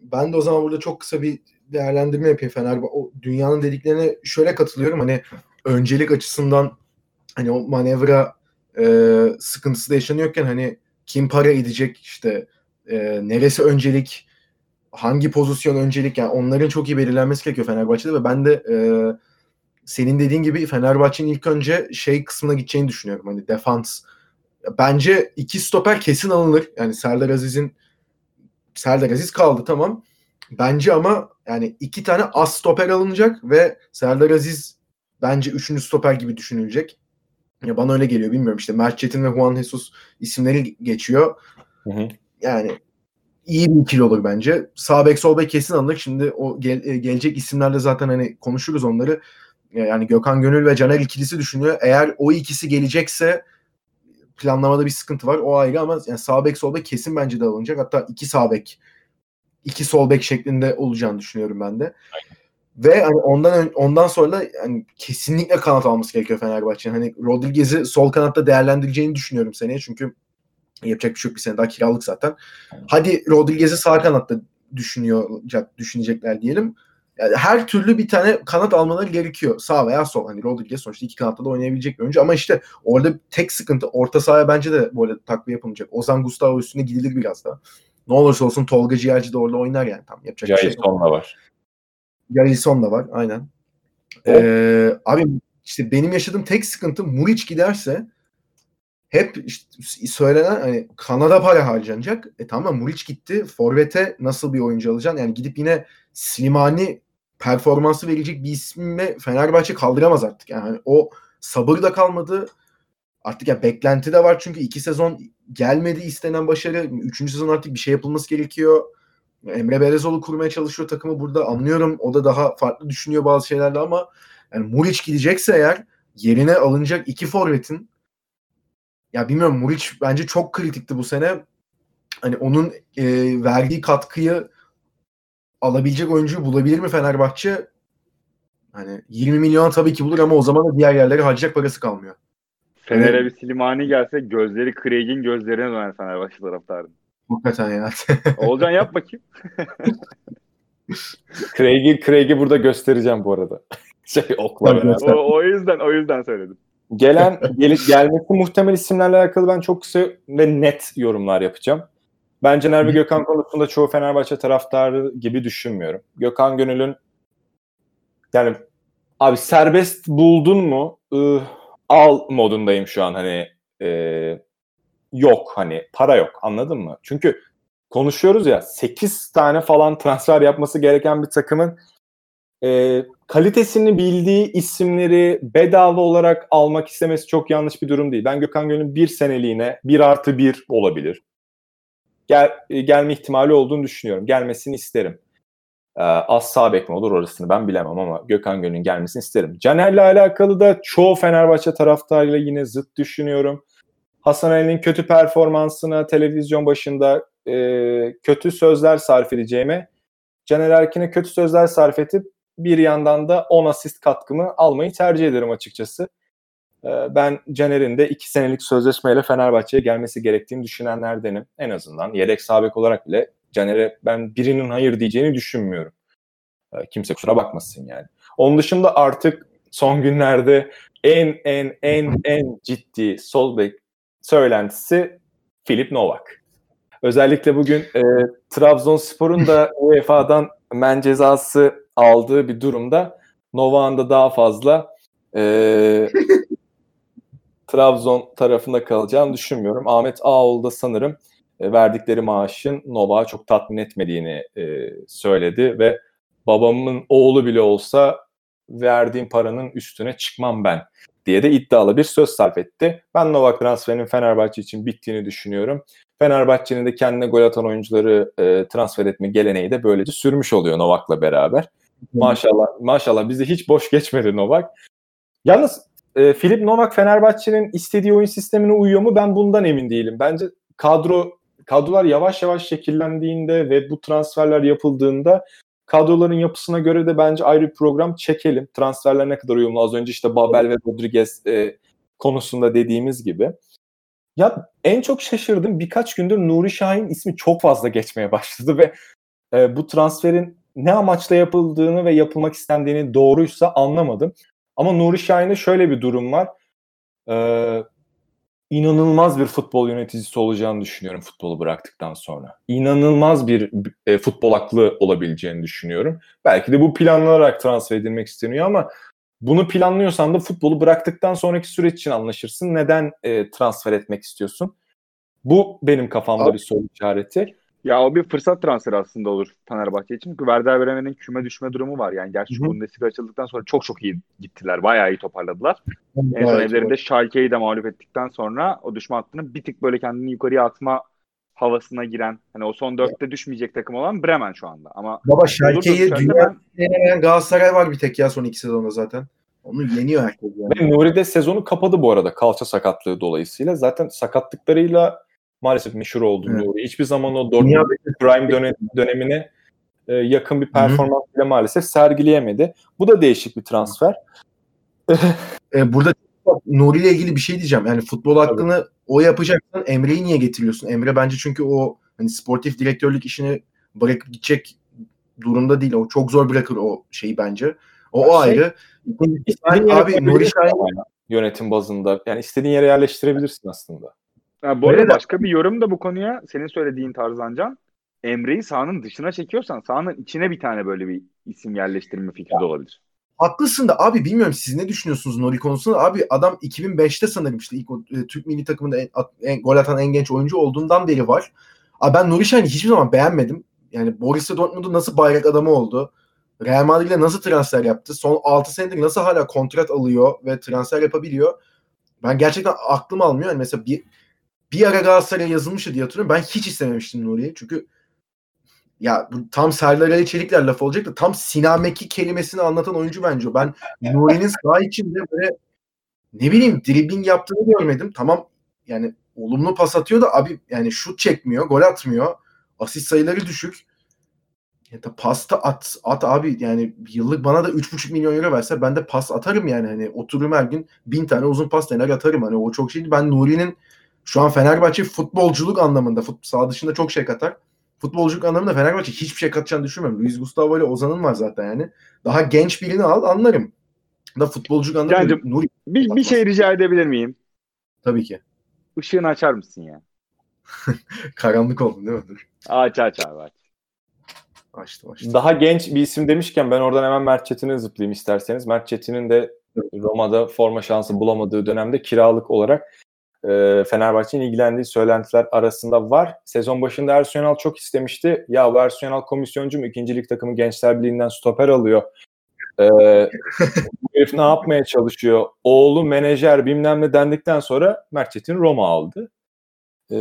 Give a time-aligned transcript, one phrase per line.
[0.00, 1.38] Ben de o zaman burada çok kısa bir
[1.72, 2.90] değerlendirme yapayım Fenerbahçe.
[2.92, 5.00] O dünyanın dediklerine şöyle katılıyorum.
[5.00, 5.22] Hani
[5.64, 6.78] öncelik açısından
[7.34, 8.34] hani o manevra
[8.78, 8.84] e,
[9.38, 12.46] sıkıntısı da yaşanıyorken hani kim para edecek işte
[12.86, 14.26] e, neresi öncelik
[14.92, 18.76] hangi pozisyon öncelik yani onların çok iyi belirlenmesi gerekiyor Fenerbahçe'de ve ben de e,
[19.84, 23.26] senin dediğin gibi Fenerbahçe'nin ilk önce şey kısmına gideceğini düşünüyorum.
[23.26, 24.02] Hani defans.
[24.78, 26.70] Bence iki stoper kesin alınır.
[26.76, 27.72] Yani Serdar Aziz'in
[28.78, 30.04] Serdar Aziz kaldı tamam.
[30.50, 34.76] Bence ama yani iki tane az stoper alınacak ve Serdar Aziz
[35.22, 36.98] bence üçüncü stoper gibi düşünülecek.
[37.64, 41.34] Ya bana öyle geliyor bilmiyorum işte Mert Çetin ve Juan Jesus isimleri geçiyor.
[41.84, 42.08] Hı hı.
[42.42, 42.78] Yani
[43.46, 44.70] iyi bir ikili olur bence.
[44.74, 45.96] Sağ bek sol bek kesin alınır.
[45.96, 49.20] Şimdi o gel- e, gelecek isimlerle zaten hani konuşuruz onları.
[49.72, 51.78] Yani Gökhan Gönül ve Caner ikilisi düşünüyor.
[51.80, 53.44] Eğer o ikisi gelecekse
[54.36, 55.38] planlamada bir sıkıntı var.
[55.38, 57.78] O ayrı ama yani sağ bek sol bek kesin bence de alınacak.
[57.78, 58.80] Hatta iki sağ bek
[59.64, 61.94] iki sol bek şeklinde olacağını düşünüyorum ben de.
[62.76, 66.94] Ve hani ondan ondan sonra da yani kesinlikle kanat alması gerekiyor Fenerbahçe'nin.
[66.94, 69.78] Hani Rodriguez'i sol kanatta değerlendireceğini düşünüyorum seneye.
[69.78, 70.14] Çünkü
[70.84, 72.36] yapacak bir şey yok bir sene daha kiralık zaten.
[72.86, 74.40] Hadi Rodriguez'i sağ kanatta
[74.76, 75.42] düşünüyor
[75.78, 76.74] düşünecekler diyelim.
[77.18, 79.58] Yani her türlü bir tane kanat almaları gerekiyor.
[79.58, 80.26] Sağ veya sol.
[80.28, 82.20] Hani Rodriguez sonuçta iki kanatta da oynayabilecek bir oyuncu.
[82.20, 85.88] Ama işte orada tek sıkıntı orta sahaya bence de böyle takviye yapılmayacak.
[85.90, 87.60] Ozan Gustavo üstüne gidilir biraz daha.
[88.08, 90.02] Ne olursa olsun Tolga Ciğerci de orada oynar yani.
[90.06, 90.84] Tam yapacak bir şey yok.
[91.02, 91.36] Da var.
[92.30, 93.48] Yarison da var aynen.
[94.24, 94.44] Evet.
[94.44, 95.24] Ee, abi
[95.64, 98.06] işte benim yaşadığım tek sıkıntı Muriç giderse
[99.08, 102.26] hep işte söylenen hani Kanada para harcanacak.
[102.38, 103.44] E tamam Muriç gitti.
[103.44, 105.20] Forvet'e nasıl bir oyuncu alacaksın?
[105.20, 107.00] Yani gidip yine Slimani
[107.38, 110.50] performansı verecek bir ismi Fenerbahçe kaldıramaz artık.
[110.50, 112.48] Yani o sabır da kalmadı.
[113.24, 115.18] artık ya beklenti de var çünkü iki sezon
[115.52, 116.84] gelmedi istenen başarı.
[117.02, 118.84] Üçüncü sezon artık bir şey yapılması gerekiyor.
[119.46, 121.46] Emre Belezoğlu kurmaya çalışıyor takımı burada.
[121.46, 124.08] Anlıyorum o da daha farklı düşünüyor bazı şeylerde ama
[124.54, 125.84] yani Muriç gidecekse eğer
[126.16, 127.90] yerine alınacak iki forvetin
[129.12, 131.44] ya bilmiyorum Muriç bence çok kritikti bu sene.
[132.20, 133.04] Hani onun e,
[133.44, 134.48] verdiği katkıyı
[135.60, 137.66] alabilecek oyuncuyu bulabilir mi Fenerbahçe?
[138.72, 142.14] Hani 20 milyon tabii ki bulur ama o zaman da diğer yerlere harcayacak parası kalmıyor.
[142.82, 146.94] Fener'e bir Silimani gelse gözleri Craig'in gözlerine döner Fenerbahçe taraftarının.
[147.28, 147.90] Hakikaten ya.
[148.38, 149.24] Olcan yap bakayım.
[151.56, 153.62] Craig'i Craig'i burada göstereceğim bu arada.
[154.04, 155.12] şey okla beraber.
[155.12, 156.58] O, o yüzden o yüzden söyledim.
[156.96, 161.82] Gelen gelip gelmesi muhtemel isimlerle alakalı ben çok kısa ve net yorumlar yapacağım.
[162.42, 166.02] Ben Caner ve Gökhan konusunda çoğu Fenerbahçe taraftarı gibi düşünmüyorum.
[166.16, 166.96] Gökhan Gönül'ün
[168.32, 168.56] yani
[169.20, 171.42] abi serbest buldun mu ıh,
[171.88, 173.48] al modundayım şu an hani
[173.82, 173.88] e,
[175.12, 176.98] yok hani para yok anladın mı?
[177.02, 177.40] Çünkü
[177.90, 181.78] konuşuyoruz ya 8 tane falan transfer yapması gereken bir takımın
[182.64, 188.24] e, kalitesini bildiği isimleri bedava olarak almak istemesi çok yanlış bir durum değil.
[188.24, 191.22] Ben Gökhan Gönül'ün bir seneliğine bir artı bir olabilir.
[192.26, 194.26] Gel, e, gelme ihtimali olduğunu düşünüyorum.
[194.26, 195.18] Gelmesini isterim.
[195.96, 199.56] Ee, az sağ bek mi olur orasını ben bilemem ama Gökhan Gönül'ün gelmesini isterim.
[199.58, 203.64] Caner'le alakalı da çoğu Fenerbahçe taraftarıyla yine zıt düşünüyorum.
[204.20, 207.52] Hasan Ali'nin kötü performansına televizyon başında e,
[208.22, 209.88] kötü sözler sarf edeceğime
[210.46, 212.26] Caner Erkin'e kötü sözler sarf edip
[212.58, 216.08] bir yandan da 10 asist katkımı almayı tercih ederim açıkçası.
[216.84, 221.46] Ee, Ben Caner'in de 2 senelik sözleşmeyle Fenerbahçe'ye gelmesi gerektiğini düşünenlerdenim.
[221.58, 225.92] En azından yedek sabek olarak bile Caner'e ben birinin hayır diyeceğini düşünmüyorum.
[226.74, 228.06] Ee, Kimse kusura bakmasın yani.
[228.38, 230.70] Onun dışında artık son günlerde
[231.04, 233.74] en en en en ciddi sol bek
[234.22, 235.18] söylentisi
[235.64, 236.44] Filip Novak.
[237.02, 238.02] Özellikle bugün e,
[238.50, 243.18] Trabzonspor'un da UEFA'dan men cezası aldığı bir durumda
[243.52, 244.88] Novak'ın da daha fazla
[245.36, 246.08] e,
[247.66, 249.88] Trabzon tarafında kalacağını düşünmüyorum.
[249.88, 251.16] Ahmet Ağoğlu da sanırım
[251.60, 256.00] e, verdikleri maaşın Novak'ı çok tatmin etmediğini e, söyledi ve
[256.46, 258.26] babamın oğlu bile olsa
[258.70, 260.82] verdiğim paranın üstüne çıkmam ben
[261.26, 263.04] diye de iddialı bir söz sarf etti.
[263.14, 265.84] Ben Novak transferinin Fenerbahçe için bittiğini düşünüyorum.
[266.18, 271.20] Fenerbahçe'nin de kendine gol atan oyuncuları e, transfer etme geleneği de böylece sürmüş oluyor Novak'la
[271.20, 271.68] beraber.
[272.14, 274.70] Maşallah maşallah bizi hiç boş geçmedi Novak.
[275.44, 275.86] Yalnız
[276.16, 280.16] e, Filip Novak Fenerbahçe'nin istediği oyun sistemine uyuyor mu ben bundan emin değilim.
[280.20, 285.44] Bence kadro kadrolar yavaş yavaş şekillendiğinde ve bu transferler yapıldığında
[285.86, 288.68] kadroların yapısına göre de bence ayrı bir program çekelim.
[288.74, 291.76] Transferler ne kadar uyumlu az önce işte Babel ve Rodriguez e,
[292.18, 293.52] konusunda dediğimiz gibi.
[294.36, 298.92] Ya en çok şaşırdım birkaç gündür Nuri Şahin ismi çok fazla geçmeye başladı ve
[299.54, 304.32] e, bu transferin ne amaçla yapıldığını ve yapılmak istendiğini doğruysa anlamadım.
[304.76, 306.48] Ama Nuri Şahin'de şöyle bir durum var.
[307.28, 307.82] Ee,
[308.70, 312.58] inanılmaz bir futbol yöneticisi olacağını düşünüyorum futbolu bıraktıktan sonra.
[312.68, 313.70] İnanılmaz bir
[314.06, 316.20] e, futbol aklı olabileceğini düşünüyorum.
[316.44, 318.88] Belki de bu planlanarak transfer edilmek isteniyor ama
[319.40, 322.74] bunu planlıyorsan da futbolu bıraktıktan sonraki süreç için anlaşırsın.
[322.74, 324.76] Neden e, transfer etmek istiyorsun?
[325.44, 327.56] Bu benim kafamda Abi- bir soru işareti.
[327.86, 330.30] Ya o bir fırsat transferi aslında olur Fenerbahçe için.
[330.30, 332.12] Çünkü Werder Bremen'in küme düşme durumu var.
[332.12, 332.60] Yani gerçi.
[332.60, 334.82] Bundesliga açıldıktan sonra çok çok iyi gittiler.
[334.82, 335.76] Bayağı iyi toparladılar.
[336.16, 339.98] En son Gayet evlerinde Schalke'yi de mağlup ettikten sonra o düşme hattını bir tık böyle
[339.98, 341.02] kendini yukarıya atma
[341.54, 344.90] havasına giren hani o son dörtte düşmeyecek takım olan Bremen şu anda.
[344.94, 349.24] Ama Baba Schalke'yi dünya ben- yenemeyen Galatasaray var bir tek ya son iki sezonda zaten.
[349.64, 350.70] Onu yeniyor herkes yani.
[350.80, 353.76] Ve Nuri de sezonu kapadı bu arada kalça sakatlığı dolayısıyla.
[353.76, 355.25] Zaten sakatlıklarıyla
[355.62, 356.66] maalesef meşhur oldu Evet.
[356.66, 356.84] Nuri.
[356.84, 359.50] Hiçbir zaman o Dünya Dortmund Prime döne- dönemine
[360.08, 362.74] e, yakın bir performans bile maalesef sergileyemedi.
[362.98, 364.14] Bu da değişik bir transfer.
[365.74, 366.12] E, burada
[366.66, 367.86] Nuri ile ilgili bir şey diyeceğim.
[367.86, 370.88] Yani futbol hakkını o yapacaksan Emre'yi niye getiriyorsun?
[370.88, 373.62] Emre bence çünkü o hani sportif direktörlük işini
[373.94, 374.76] bırakıp gidecek
[375.40, 375.92] durumda değil.
[375.92, 377.76] O çok zor bırakır o şeyi bence.
[378.12, 378.74] O, o Şey, ayrı.
[379.46, 382.20] İstediğin abi Nuri Şahin yönetim bazında.
[382.26, 384.14] Yani istediğin yere yerleştirebilirsin aslında.
[384.66, 387.78] Ha, bu arada Öyle de- başka bir yorum da bu konuya senin söylediğin tarzdan Can.
[388.24, 393.00] Emre'yi sahanın dışına çekiyorsan sahanın içine bir tane böyle bir isim yerleştirme fikri de olabilir.
[393.38, 395.98] Haklısın da abi bilmiyorum siz ne düşünüyorsunuz Nuri konusunda?
[396.04, 399.08] Abi adam 2005'te sanırım işte ilk e, Türk milli takımında en,
[399.42, 401.52] en- gol atan en genç oyuncu olduğundan beri var.
[402.00, 403.64] Abi ben Nuri Şahin'i hiçbir zaman beğenmedim.
[403.92, 406.12] Yani Borussia Dortmund'un nasıl bayrak adamı oldu?
[406.64, 408.14] Real Madrid'e nasıl transfer yaptı?
[408.14, 411.54] Son 6 senedir nasıl hala kontrat alıyor ve transfer yapabiliyor?
[412.22, 413.48] Ben gerçekten aklım almıyor.
[413.48, 414.02] Yani mesela bir
[414.72, 416.36] bir ara Galatasaray'a yazılmıştı diye hatırlıyorum.
[416.36, 417.52] Ben hiç istememiştim Nuri'yi.
[417.56, 417.86] Çünkü
[419.00, 423.48] ya bu tam Serdar Ali Çelikler laf olacak da tam sinameki kelimesini anlatan oyuncu bence
[423.48, 423.54] o.
[423.54, 425.50] Ben Nuri'nin saha içinde böyle
[426.32, 428.12] ne bileyim dribbling yaptığını görmedim.
[428.14, 428.48] Tamam
[428.86, 432.34] yani olumlu pas atıyor da abi yani şut çekmiyor, gol atmıyor.
[432.78, 433.86] Asist sayıları düşük.
[434.92, 438.96] Ya da pasta at, at abi yani yıllık bana da 3,5 milyon euro verse ben
[438.96, 442.56] de pas atarım yani hani otururum her gün bin tane uzun pas dener atarım hani
[442.56, 443.10] o çok şeydi.
[443.10, 443.76] Ben Nuri'nin
[444.26, 447.56] şu an Fenerbahçe futbolculuk anlamında fut, sağ dışında çok şey katar.
[447.98, 450.20] Futbolculuk anlamında Fenerbahçe hiçbir şey katacağını düşünmüyorum.
[450.20, 451.90] Luis Gustavo ile Ozan'ın var zaten yani.
[452.24, 453.72] Daha genç birini al anlarım.
[454.40, 457.36] Da futbolculuk anlamında Cancım, Nuri Bir, bir şey rica edebilir miyim?
[458.02, 458.40] tabii ki.
[458.96, 460.02] Işığını açar mısın ya?
[461.36, 462.24] Karanlık oldun değil mi?
[462.28, 462.48] Dur.
[462.68, 463.52] Aç aç abi aç.
[464.74, 465.34] Açtım açtım.
[465.34, 468.66] Daha genç bir isim demişken ben oradan hemen Mert Çetin'e zıplayayım isterseniz.
[468.66, 469.52] Mert Çetin'in de
[469.94, 472.82] Roma'da forma şansı bulamadığı dönemde kiralık olarak
[473.48, 476.34] e, Fenerbahçe'nin ilgilendiği söylentiler arasında var.
[476.44, 478.46] Sezon başında Ersun çok istemişti.
[478.48, 479.86] Ya bu Ersun Yanal komisyoncu mu?
[479.86, 482.02] İkinci lig takımı Gençler Birliği'nden stoper alıyor.
[482.80, 482.88] E,
[484.02, 485.46] bu herif ne yapmaya çalışıyor?
[485.64, 489.30] Oğlu menajer bilmem ne dendikten sonra Mert Çetin Roma aldı.
[490.12, 490.18] E,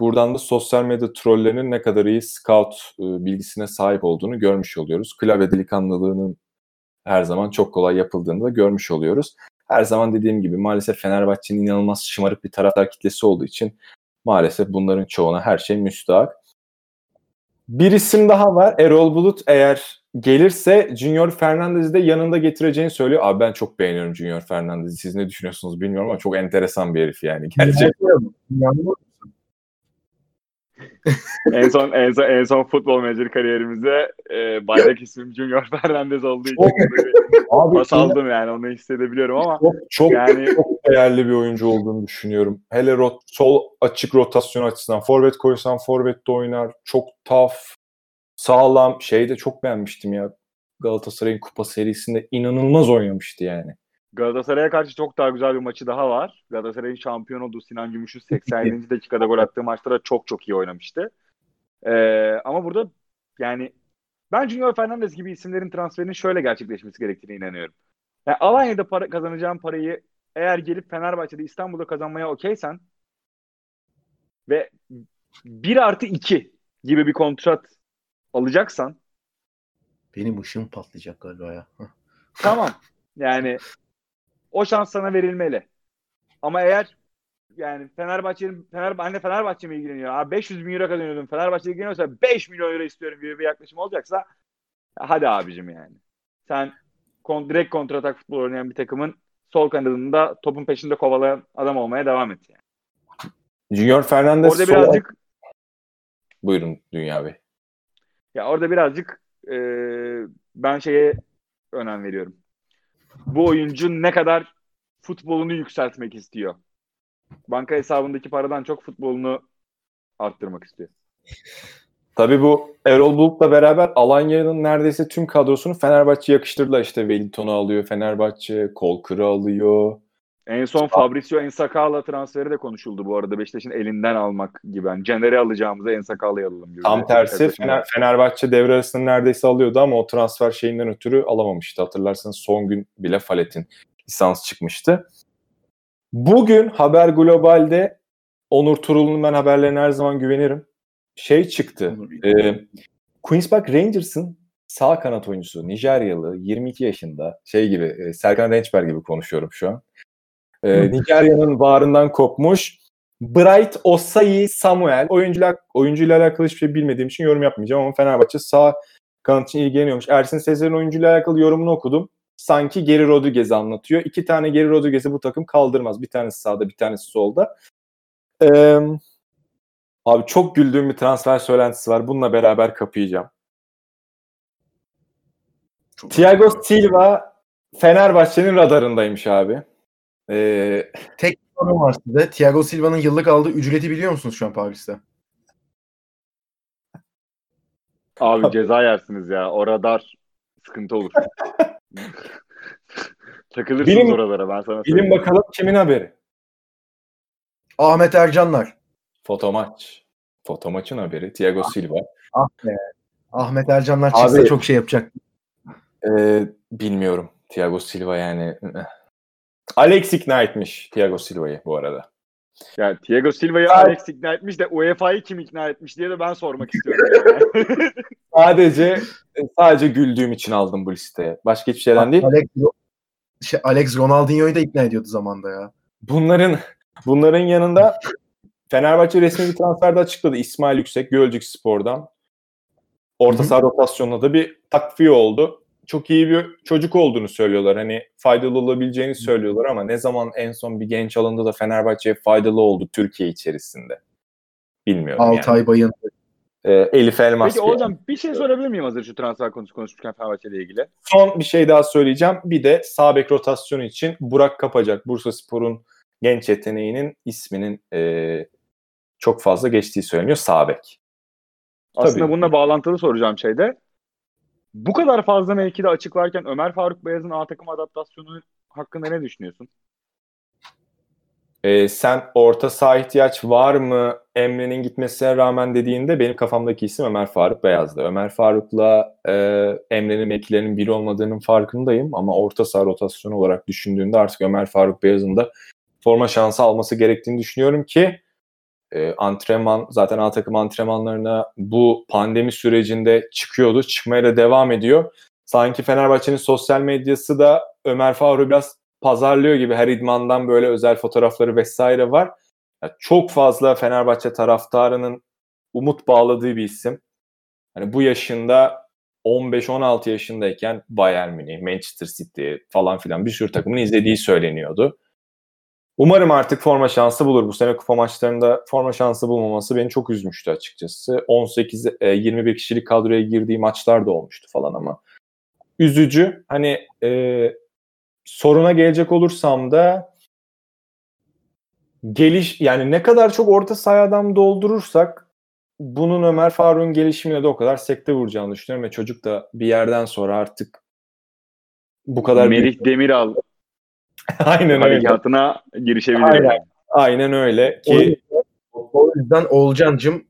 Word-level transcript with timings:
buradan 0.00 0.34
da 0.34 0.38
sosyal 0.38 0.84
medya 0.84 1.12
trollerinin 1.12 1.70
ne 1.70 1.82
kadar 1.82 2.06
iyi 2.06 2.22
scout 2.22 2.74
e, 2.98 3.02
bilgisine 3.02 3.66
sahip 3.66 4.04
olduğunu 4.04 4.38
görmüş 4.38 4.78
oluyoruz. 4.78 5.16
Klavye 5.16 5.50
delikanlılığının 5.50 6.36
her 7.04 7.22
zaman 7.22 7.50
çok 7.50 7.74
kolay 7.74 7.96
yapıldığını 7.96 8.44
da 8.44 8.48
görmüş 8.48 8.90
oluyoruz. 8.90 9.36
Her 9.68 9.84
zaman 9.84 10.12
dediğim 10.12 10.42
gibi 10.42 10.56
maalesef 10.56 10.98
Fenerbahçe'nin 10.98 11.62
inanılmaz 11.62 12.02
şımarık 12.02 12.44
bir 12.44 12.50
taraftar 12.50 12.90
kitlesi 12.90 13.26
olduğu 13.26 13.44
için 13.44 13.76
maalesef 14.24 14.68
bunların 14.68 15.04
çoğuna 15.04 15.40
her 15.40 15.58
şey 15.58 15.76
müstahak. 15.76 16.36
Bir 17.68 17.92
isim 17.92 18.28
daha 18.28 18.54
var. 18.54 18.74
Erol 18.78 19.14
Bulut 19.14 19.40
eğer 19.46 20.02
gelirse 20.20 20.96
Junior 20.96 21.30
Fernandez'i 21.30 21.92
de 21.92 21.98
yanında 21.98 22.38
getireceğini 22.38 22.90
söylüyor. 22.90 23.20
Abi 23.24 23.40
ben 23.40 23.52
çok 23.52 23.78
beğeniyorum 23.78 24.16
Junior 24.16 24.40
Fernandez'i. 24.40 24.96
Siz 24.96 25.14
ne 25.14 25.28
düşünüyorsunuz 25.28 25.80
bilmiyorum 25.80 26.10
ama 26.10 26.18
çok 26.18 26.36
enteresan 26.36 26.94
bir 26.94 27.02
herif 27.02 27.24
yani. 27.24 27.48
Gerçekten. 27.48 28.08
Yani 28.50 28.80
en 31.52 31.68
son 31.68 31.92
en 31.92 32.12
son 32.12 32.22
en 32.22 32.44
son 32.44 32.64
futbol 32.64 33.02
menajer 33.02 33.30
kariyerimize 33.30 34.12
e, 34.30 34.66
bayrak 34.66 35.02
ismim 35.02 35.34
Junior 35.34 35.68
Fernandez 35.82 36.24
olduğu 36.24 36.48
için 36.48 36.62
Abi 37.50 37.74
pas 37.74 37.92
aldım 37.92 38.30
yani 38.30 38.50
onu 38.50 38.68
hissedebiliyorum 38.68 39.36
ama 39.36 39.58
çok 39.62 39.74
çok, 39.90 40.12
Yani- 40.12 40.46
çok 40.54 40.66
değerli 40.88 41.26
bir 41.26 41.32
oyuncu 41.32 41.66
olduğunu 41.66 42.06
düşünüyorum. 42.06 42.60
Hele 42.70 42.96
rot, 42.96 43.22
sol 43.26 43.62
açık 43.80 44.14
rotasyon 44.14 44.64
açısından. 44.64 45.00
Forvet 45.00 45.36
koysan 45.36 45.78
forvette 45.86 46.32
oynar. 46.32 46.72
Çok 46.84 47.08
tough, 47.24 47.52
sağlam. 48.36 48.96
Şeyi 49.00 49.28
de 49.28 49.36
çok 49.36 49.62
beğenmiştim 49.62 50.12
ya. 50.12 50.30
Galatasaray'ın 50.80 51.38
kupa 51.40 51.64
serisinde 51.64 52.28
inanılmaz 52.30 52.90
oynamıştı 52.90 53.44
yani. 53.44 53.72
Galatasaray'a 54.18 54.70
karşı 54.70 54.94
çok 54.94 55.18
daha 55.18 55.30
güzel 55.30 55.54
bir 55.54 55.58
maçı 55.58 55.86
daha 55.86 56.10
var. 56.10 56.44
Galatasaray'ın 56.50 56.94
şampiyon 56.94 57.40
olduğu 57.40 57.60
Sinan 57.60 57.92
Gümüş'ün 57.92 58.20
87. 58.20 58.90
dakikada 58.90 59.26
gol 59.26 59.38
attığı 59.38 59.62
maçta 59.62 59.90
da 59.90 59.98
çok 59.98 60.26
çok 60.26 60.48
iyi 60.48 60.54
oynamıştı. 60.54 61.10
Ee, 61.82 62.32
ama 62.44 62.64
burada 62.64 62.90
yani 63.38 63.72
ben 64.32 64.48
Junior 64.48 64.74
Fernandez 64.74 65.14
gibi 65.14 65.32
isimlerin 65.32 65.70
transferinin 65.70 66.12
şöyle 66.12 66.40
gerçekleşmesi 66.40 66.98
gerektiğine 66.98 67.36
inanıyorum. 67.36 67.74
Yani 68.26 68.36
Alanya'da 68.40 68.88
para, 68.88 69.10
kazanacağın 69.10 69.58
parayı 69.58 70.02
eğer 70.36 70.58
gelip 70.58 70.90
Fenerbahçe'de 70.90 71.44
İstanbul'da 71.44 71.86
kazanmaya 71.86 72.30
okeysen 72.30 72.80
ve 74.48 74.70
1 75.44 75.76
artı 75.76 76.06
2 76.06 76.52
gibi 76.84 77.06
bir 77.06 77.12
kontrat 77.12 77.66
alacaksan 78.32 78.96
benim 80.16 80.40
ışığım 80.40 80.68
patlayacak 80.68 81.20
galiba 81.20 81.52
ya. 81.52 81.66
Tamam. 82.34 82.70
Yani 83.16 83.58
o 84.50 84.64
şans 84.64 84.90
sana 84.90 85.12
verilmeli. 85.12 85.68
Ama 86.42 86.62
eğer 86.62 86.96
yani 87.56 87.88
Fenerbahçe'nin 87.96 88.68
Fener, 88.70 88.94
anne 88.98 89.20
Fenerbahçe 89.20 89.66
mi 89.66 89.76
ilgileniyor? 89.76 90.14
Abi 90.14 90.30
500 90.30 90.66
bin 90.66 90.72
euro 90.72 90.88
kazanıyordum. 90.88 91.26
Fenerbahçe 91.26 91.70
ilgileniyorsa 91.70 92.22
5 92.22 92.48
milyon 92.48 92.72
euro 92.72 92.82
istiyorum 92.82 93.20
gibi 93.20 93.38
bir 93.38 93.44
yaklaşım 93.44 93.78
olacaksa 93.78 94.24
hadi 94.98 95.28
abicim 95.28 95.70
yani. 95.70 95.96
Sen 96.48 96.72
kon, 97.24 97.48
direkt 97.50 97.70
kontratak 97.70 98.18
futbol 98.18 98.38
oynayan 98.38 98.70
bir 98.70 98.74
takımın 98.74 99.14
sol 99.52 99.68
kanadında 99.68 100.34
topun 100.42 100.64
peşinde 100.64 100.94
kovalayan 100.94 101.42
adam 101.54 101.76
olmaya 101.76 102.06
devam 102.06 102.30
et 102.30 102.40
yani. 102.50 102.62
Junior 103.70 104.02
Fernandez 104.02 104.52
Orada 104.52 104.72
birazcık 104.72 105.14
Buyurun 106.42 106.80
Dünya 106.92 107.24
Bey. 107.24 107.34
Ya 108.34 108.48
orada 108.48 108.70
birazcık 108.70 109.20
e, 109.50 109.56
ben 110.54 110.78
şeye 110.78 111.14
önem 111.72 112.04
veriyorum. 112.04 112.36
Bu 113.26 113.46
oyuncu 113.46 114.02
ne 114.02 114.10
kadar 114.10 114.54
futbolunu 115.00 115.52
yükseltmek 115.52 116.14
istiyor. 116.14 116.54
Banka 117.48 117.74
hesabındaki 117.74 118.30
paradan 118.30 118.62
çok 118.62 118.82
futbolunu 118.82 119.40
arttırmak 120.18 120.64
istiyor. 120.64 120.88
Tabii 122.16 122.42
bu 122.42 122.76
Erol 122.86 123.16
Bulut'la 123.16 123.50
beraber 123.50 123.90
Alanya'nın 123.94 124.62
neredeyse 124.62 125.08
tüm 125.08 125.26
kadrosunu 125.26 125.74
Fenerbahçe 125.74 126.32
yakıştırdılar. 126.32 126.80
İşte 126.80 127.00
Wellington'u 127.00 127.52
alıyor 127.52 127.84
Fenerbahçe, 127.84 128.70
Kolkır'ı 128.74 129.26
alıyor. 129.26 130.00
En 130.48 130.64
son 130.64 130.86
Fabrizio 130.86 131.40
Ensakala 131.40 132.04
transferi 132.04 132.50
de 132.50 132.56
konuşuldu 132.56 133.06
bu 133.06 133.16
arada. 133.16 133.38
Beşiktaş'ın 133.38 133.70
elinden 133.70 134.14
almak 134.14 134.60
gibi. 134.72 134.86
Yani 134.88 135.04
Caner'i 135.04 135.38
alacağımıza 135.38 135.92
Ensakala'yı 135.92 136.46
alalım 136.46 136.70
gibi. 136.72 136.82
Tam 136.82 137.06
tersi 137.06 137.48
Fener. 137.48 137.84
Fenerbahçe 137.94 138.52
devre 138.52 138.72
arasında 138.72 139.02
neredeyse 139.02 139.46
alıyordu 139.46 139.80
ama 139.80 139.96
o 139.96 140.06
transfer 140.06 140.50
şeyinden 140.50 140.88
ötürü 140.88 141.22
alamamıştı. 141.22 141.82
Hatırlarsanız 141.82 142.36
son 142.36 142.68
gün 142.68 142.86
bile 142.98 143.18
Falet'in 143.18 143.66
lisans 144.08 144.44
çıkmıştı. 144.44 145.08
Bugün 146.12 146.68
Haber 146.68 147.08
Global'de 147.08 147.98
Onur 148.50 148.76
Turul'un 148.76 149.22
ben 149.22 149.32
haberlerine 149.32 149.78
her 149.78 149.90
zaman 149.90 150.18
güvenirim. 150.18 150.66
Şey 151.14 151.44
çıktı. 151.48 151.96
E, 152.24 152.60
Queen's 153.22 153.50
Park 153.50 153.72
Rangers'ın 153.72 154.38
sağ 154.68 155.00
kanat 155.00 155.28
oyuncusu 155.28 155.68
Nijeryalı 155.68 156.36
22 156.36 156.84
yaşında 156.84 157.40
şey 157.44 157.68
gibi 157.68 157.84
e, 157.84 158.12
Serkan 158.12 158.50
Rençber 158.50 158.82
gibi 158.82 159.02
konuşuyorum 159.02 159.48
şu 159.52 159.68
an. 159.68 159.82
E, 160.62 160.90
Nijerya'nın 160.90 161.60
bağrından 161.60 162.12
kopmuş 162.12 162.78
Bright 163.20 163.76
Osayi 163.84 164.48
Samuel 164.48 165.06
oyuncuyla, 165.08 165.56
oyuncuyla 165.74 166.18
alakalı 166.18 166.46
hiçbir 166.46 166.58
şey 166.58 166.74
bilmediğim 166.74 167.08
için 167.08 167.24
yorum 167.24 167.42
yapmayacağım 167.42 167.82
ama 167.82 167.94
Fenerbahçe 167.94 168.38
sağ 168.38 168.74
kanat 169.22 169.48
için 169.48 169.58
ilgileniyormuş. 169.58 170.08
Ersin 170.08 170.38
Sezer'in 170.38 170.74
oyuncuyla 170.74 171.14
alakalı 171.14 171.40
yorumunu 171.40 171.70
okudum. 171.70 172.08
Sanki 172.36 172.84
Geri 172.84 173.08
Rodriguez'i 173.08 173.54
anlatıyor. 173.54 174.02
İki 174.04 174.24
tane 174.24 174.48
Geri 174.48 174.68
Rodriguez'i 174.68 175.12
bu 175.12 175.20
takım 175.20 175.44
kaldırmaz. 175.44 176.02
Bir 176.02 176.08
tanesi 176.08 176.40
sağda 176.40 176.68
bir 176.68 176.76
tanesi 176.76 177.04
solda. 177.04 177.56
Ee, 178.42 178.78
abi 180.04 180.26
çok 180.26 180.56
güldüğüm 180.56 180.88
bir 180.88 180.96
transfer 180.96 181.38
söylentisi 181.38 181.90
var. 181.90 182.08
Bununla 182.08 182.32
beraber 182.32 182.74
kapayacağım. 182.74 183.30
Çok 185.96 186.10
Thiago 186.10 186.62
Silva 186.62 187.32
Fenerbahçe'nin 187.78 188.56
radarındaymış 188.56 189.26
abi. 189.26 189.62
Ee, 190.30 190.92
sorum 191.58 191.80
var 191.80 191.96
size. 192.06 192.30
Thiago 192.30 192.62
Silva'nın 192.62 192.96
yıllık 192.96 193.28
aldığı 193.28 193.50
ücreti 193.50 193.90
biliyor 193.90 194.12
musunuz 194.12 194.34
şu 194.36 194.46
an 194.46 194.52
Paris'te? 194.52 195.00
Abi 198.20 198.50
ceza 198.52 198.82
yersiniz 198.82 199.28
ya. 199.28 199.50
O 199.50 199.66
radar 199.66 200.14
sıkıntı 200.66 200.96
olur. 200.96 201.10
Takılırsınız 203.50 203.98
Bilin- 203.98 204.12
oralara 204.12 204.48
ben 204.48 204.60
sana 204.60 204.84
bilin 204.84 205.10
bakalım 205.10 205.42
kimin 205.52 205.74
haberi? 205.74 206.12
Ahmet 207.78 208.14
Ercanlar. 208.14 208.76
Fotomaç. 209.22 210.04
Fotomaç'ın 210.46 210.98
haberi. 210.98 211.32
Thiago 211.32 211.62
Silva. 211.62 211.96
Ah 212.32 212.48
be. 212.64 212.76
Ahmet 213.32 213.68
Ercanlar 213.68 214.10
çıksa 214.10 214.38
Abi- 214.38 214.46
çok 214.48 214.64
şey 214.64 214.76
yapacak. 214.76 215.12
Ee, 216.08 216.48
bilmiyorum. 216.72 217.30
Thiago 217.48 217.78
Silva 217.78 218.16
yani. 218.16 218.58
Alex 219.76 220.12
ikna 220.12 220.42
etmiş 220.42 220.88
Thiago 220.88 221.18
Silva'yı 221.18 221.60
bu 221.64 221.76
arada. 221.76 222.10
Yani 222.76 222.98
Thiago 223.06 223.32
Silva'yı. 223.32 223.72
Alex 223.72 224.08
ikna 224.08 224.34
etmiş 224.34 224.58
de 224.58 224.66
UEFA'yı 224.66 225.22
kim 225.22 225.38
ikna 225.38 225.68
etmiş 225.68 225.96
diye 225.96 226.10
de 226.10 226.20
ben 226.20 226.32
sormak 226.32 226.70
istiyorum. 226.74 227.06
Yani. 227.26 227.90
Sadece 228.36 229.00
sadece 229.58 229.88
güldüğüm 229.88 230.32
için 230.32 230.52
aldım 230.52 230.86
bu 230.86 230.92
listeye. 230.92 231.38
Başka 231.44 231.72
hiçbir 231.72 231.82
şeyden 231.82 232.12
değil. 232.12 232.24
Alex, 232.24 232.44
şey, 233.42 233.60
Alex 233.64 233.96
Ronaldinho'yu 233.96 234.54
da 234.54 234.60
ikna 234.60 234.82
ediyordu 234.82 235.08
zamanda 235.08 235.50
ya. 235.50 235.72
Bunların 236.02 236.58
bunların 237.06 237.38
yanında 237.38 238.00
Fenerbahçe 238.68 239.20
resmi 239.20 239.46
bir 239.46 239.56
transferde 239.56 240.00
açıkladı. 240.00 240.36
İsmail 240.36 240.78
Yüksek 240.78 241.10
Gölcük 241.10 241.44
Spor'dan. 241.44 242.08
Orta 243.18 243.44
saha 243.44 243.62
rotasyonunda 243.62 244.22
da 244.22 244.32
bir 244.32 244.60
takviye 244.70 245.10
oldu. 245.10 245.62
Çok 245.88 246.10
iyi 246.10 246.28
bir 246.28 246.46
çocuk 246.64 246.96
olduğunu 246.96 247.28
söylüyorlar. 247.28 247.76
Hani 247.76 248.02
faydalı 248.16 248.58
olabileceğini 248.58 249.14
söylüyorlar 249.14 249.64
ama 249.64 249.84
ne 249.84 249.98
zaman 249.98 250.30
en 250.36 250.52
son 250.52 250.80
bir 250.80 250.86
genç 250.86 251.16
alındı 251.16 251.44
da 251.44 251.52
Fenerbahçe'ye 251.52 252.14
faydalı 252.14 252.60
oldu 252.60 252.88
Türkiye 252.92 253.28
içerisinde? 253.28 254.00
Bilmiyorum 254.86 255.24
yani. 255.24 255.38
Altay 255.38 255.66
Bayın. 255.66 255.92
Ee, 256.64 256.72
Elif 256.72 257.20
Elmas. 257.20 257.54
Peki 257.54 257.66
hocam 257.66 257.98
bir 258.08 258.16
şey 258.16 258.34
sorabilir 258.34 258.68
miyim 258.68 258.84
hazır 258.84 259.04
şu 259.04 259.14
transfer 259.14 259.50
konusu 259.50 259.74
konuşurken 259.74 260.12
Fenerbahçe 260.12 260.48
ile 260.48 260.56
ilgili? 260.62 260.86
Son 261.04 261.38
bir 261.38 261.44
şey 261.44 261.68
daha 261.68 261.82
söyleyeceğim. 261.82 262.36
Bir 262.44 262.62
de 262.62 262.80
sağ 262.84 263.16
bek 263.16 263.32
rotasyonu 263.32 263.84
için 263.84 264.16
Burak 264.20 264.58
Kapacak, 264.58 265.06
Bursa 265.06 265.32
Spor'un 265.32 265.84
genç 266.22 266.48
yeteneğinin 266.48 267.16
isminin 267.24 267.82
eee, 267.92 268.48
çok 269.18 269.42
fazla 269.42 269.68
geçtiği 269.68 270.02
söyleniyor 270.02 270.36
sağ 270.36 270.68
bek. 270.68 271.00
Aslında 271.96 272.24
Tabii. 272.24 272.32
bununla 272.32 272.52
bağlantılı 272.52 272.98
soracağım 272.98 273.38
şeyde. 273.38 273.74
Bu 274.74 274.92
kadar 274.92 275.24
fazla 275.26 275.54
mevkide 275.54 275.88
açık 275.88 276.16
varken 276.16 276.46
Ömer 276.46 276.72
Faruk 276.74 277.04
Beyaz'ın 277.04 277.30
A 277.30 277.46
takım 277.46 277.68
adaptasyonu 277.68 278.40
hakkında 278.68 279.08
ne 279.08 279.22
düşünüyorsun? 279.22 279.68
Eee, 281.64 281.88
sen 281.88 282.22
orta 282.34 282.70
saha 282.70 282.96
ihtiyaç 282.98 283.44
var 283.44 283.74
mı 283.74 284.16
Emre'nin 284.36 284.82
gitmesine 284.82 285.36
rağmen 285.36 285.74
dediğinde 285.74 286.18
benim 286.20 286.36
kafamdaki 286.36 286.86
isim 286.86 287.06
Ömer 287.06 287.26
Faruk 287.26 287.64
Beyaz'dı. 287.64 288.02
Ömer 288.02 288.28
Faruk'la 288.28 289.16
eee, 289.28 289.82
Emre'nin 289.90 290.28
mevkilerinin 290.28 290.76
biri 290.76 290.90
olmadığının 290.90 291.38
farkındayım 291.38 292.14
ama 292.14 292.36
orta 292.36 292.64
saha 292.64 292.84
rotasyonu 292.84 293.36
olarak 293.36 293.68
düşündüğünde 293.68 294.18
artık 294.18 294.40
Ömer 294.40 294.66
Faruk 294.66 295.02
Beyaz'ın 295.02 295.36
da 295.36 295.50
forma 296.04 296.28
şansı 296.28 296.62
alması 296.62 296.96
gerektiğini 296.96 297.38
düşünüyorum 297.40 297.84
ki 297.84 298.20
e, 298.92 299.14
antrenman 299.18 299.86
zaten 299.90 300.18
A 300.18 300.30
takım 300.30 300.56
antrenmanlarına 300.56 301.46
bu 301.56 302.04
pandemi 302.08 302.52
sürecinde 302.52 303.28
çıkıyordu. 303.32 303.82
Çıkmaya 303.82 304.24
da 304.24 304.36
devam 304.36 304.72
ediyor. 304.72 305.14
Sanki 305.44 305.82
Fenerbahçe'nin 305.82 306.36
sosyal 306.36 306.80
medyası 306.80 307.38
da 307.38 307.62
Ömer 307.84 308.14
Faruk'u 308.14 308.50
biraz 308.50 308.78
pazarlıyor 309.00 309.54
gibi 309.54 309.74
her 309.74 309.88
idmandan 309.88 310.48
böyle 310.48 310.66
özel 310.66 310.96
fotoğrafları 310.96 311.56
vesaire 311.56 312.10
var. 312.10 312.30
Ya 312.82 312.96
çok 312.98 313.30
fazla 313.30 313.74
Fenerbahçe 313.74 314.32
taraftarının 314.32 315.22
umut 315.72 316.08
bağladığı 316.08 316.56
bir 316.56 316.64
isim. 316.64 317.00
Hani 317.74 317.92
bu 317.92 318.02
yaşında 318.02 318.88
15-16 319.24 320.10
yaşındayken 320.10 320.82
Bayern 320.88 321.34
Münih, 321.34 321.62
Manchester 321.62 322.06
City 322.06 322.52
falan 322.68 322.98
filan 322.98 323.26
bir 323.26 323.30
sürü 323.30 323.52
takımın 323.52 323.76
izlediği 323.76 324.16
söyleniyordu. 324.16 324.98
Umarım 325.98 326.30
artık 326.30 326.60
forma 326.60 326.88
şansı 326.88 327.26
bulur. 327.26 327.46
Bu 327.48 327.52
sene 327.52 327.76
kupa 327.76 327.94
maçlarında 327.94 328.64
forma 328.66 328.92
şansı 328.92 329.28
bulmaması 329.28 329.76
beni 329.76 329.88
çok 329.88 330.10
üzmüştü 330.10 330.50
açıkçası. 330.50 331.24
18 331.28 331.86
e, 332.00 332.08
21 332.10 332.56
kişilik 332.56 332.86
kadroya 332.86 333.20
girdiği 333.20 333.58
maçlar 333.58 334.06
da 334.06 334.10
olmuştu 334.10 334.48
falan 334.52 334.74
ama 334.74 335.00
üzücü. 335.78 336.44
Hani 336.48 336.86
e, 337.02 337.52
soruna 338.24 338.72
gelecek 338.72 339.12
olursam 339.12 339.70
da 339.70 340.14
geliş 342.12 342.60
yani 342.60 342.90
ne 342.90 343.02
kadar 343.02 343.32
çok 343.32 343.48
orta 343.48 343.74
saha 343.74 344.00
adam 344.00 344.36
doldurursak 344.36 345.28
bunun 345.80 346.22
Ömer 346.22 346.50
Faruk'un 346.50 346.92
gelişimine 346.92 347.42
de 347.42 347.46
o 347.46 347.56
kadar 347.56 347.76
sekte 347.76 348.12
vuracağını 348.12 348.54
düşünüyorum 348.54 348.84
ve 348.84 348.90
çocuk 348.90 349.24
da 349.24 349.50
bir 349.54 349.66
yerden 349.66 350.04
sonra 350.04 350.36
artık 350.36 350.82
bu 352.06 352.22
kadar 352.22 352.50
büyük- 352.50 352.64
Merih 352.64 352.84
Demiral 352.84 353.34
Aynen 354.44 354.70
öyle. 354.70 354.84
harekatına 354.84 355.62
girişebilir. 355.84 356.22
Aynen. 356.22 356.44
yani. 356.44 356.58
Aynen 356.88 357.32
öyle 357.32 357.80
ki 357.84 358.20
o 358.72 359.12
yüzden 359.16 359.46
Olcan'cım 359.50 360.24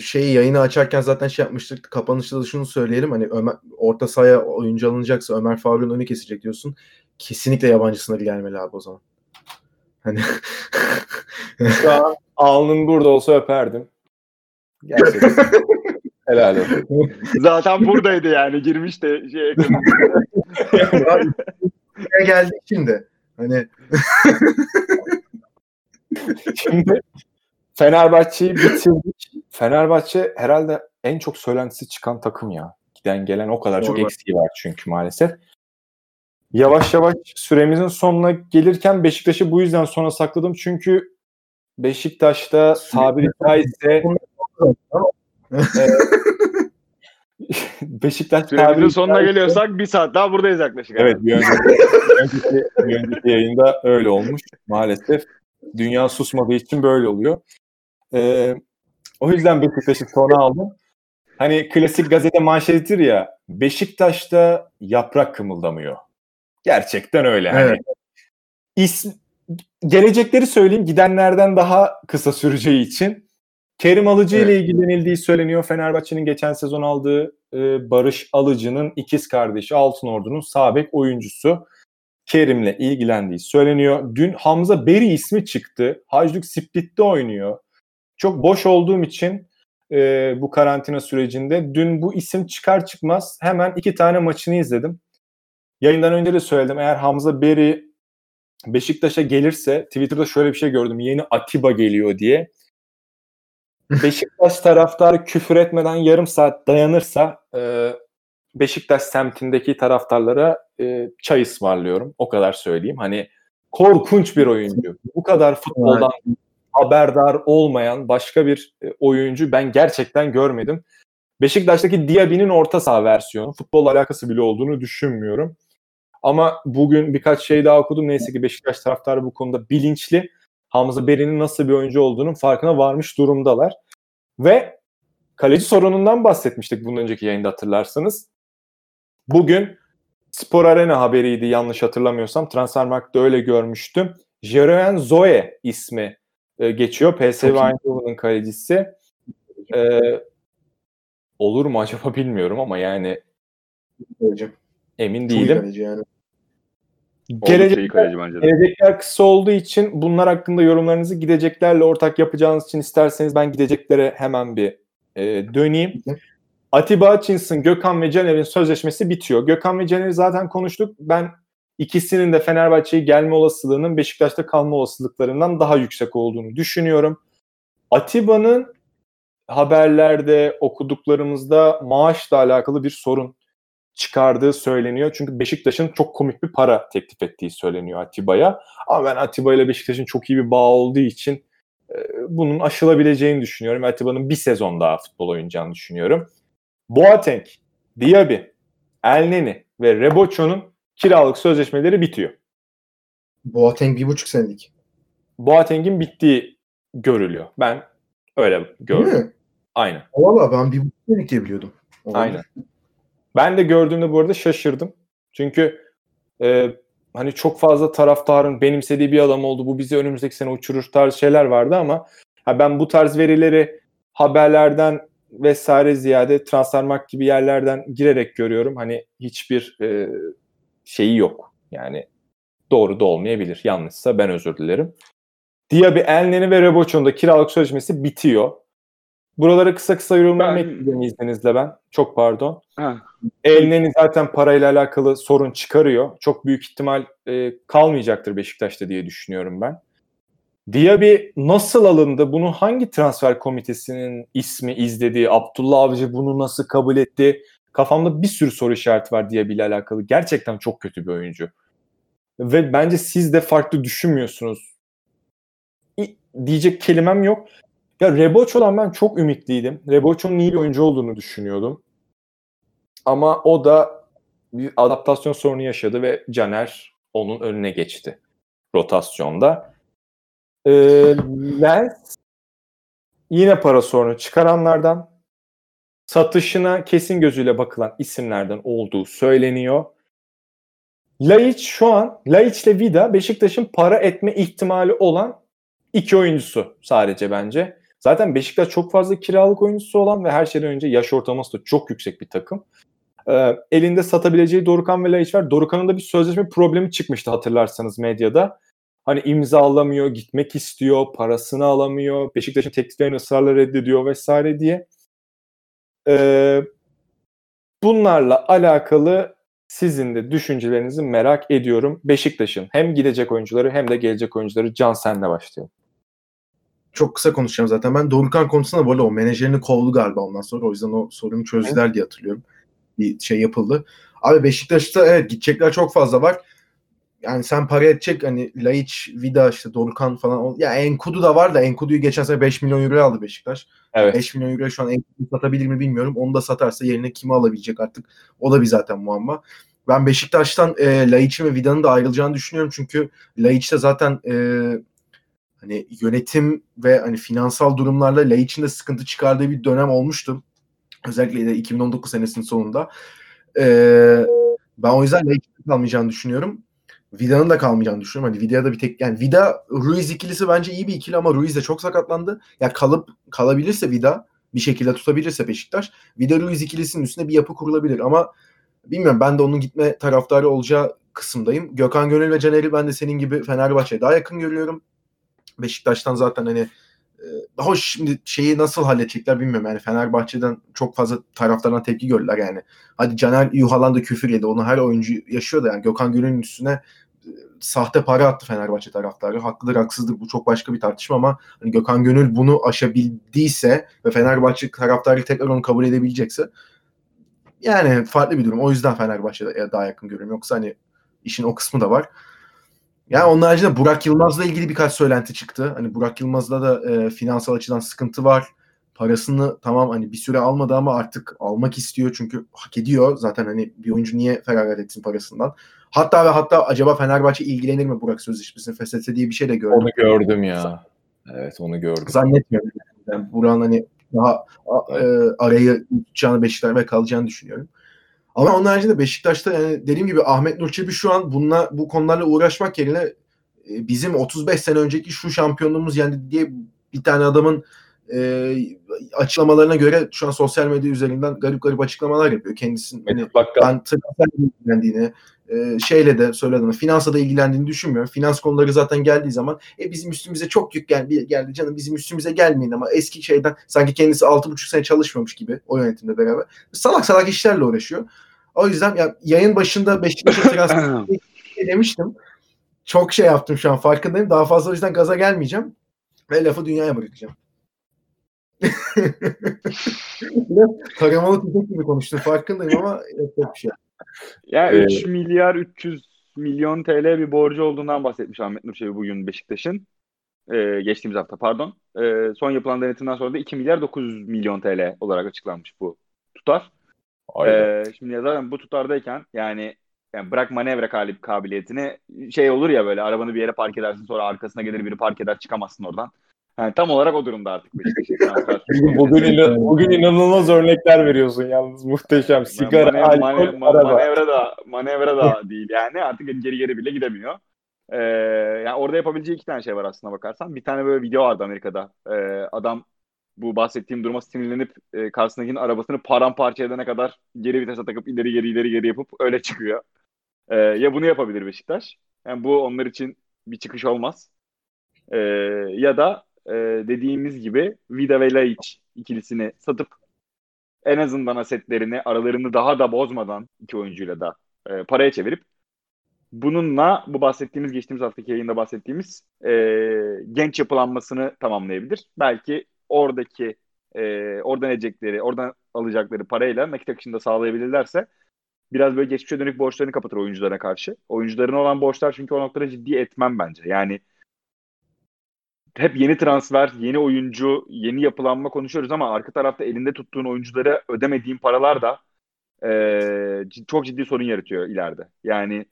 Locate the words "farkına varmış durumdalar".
132.34-133.72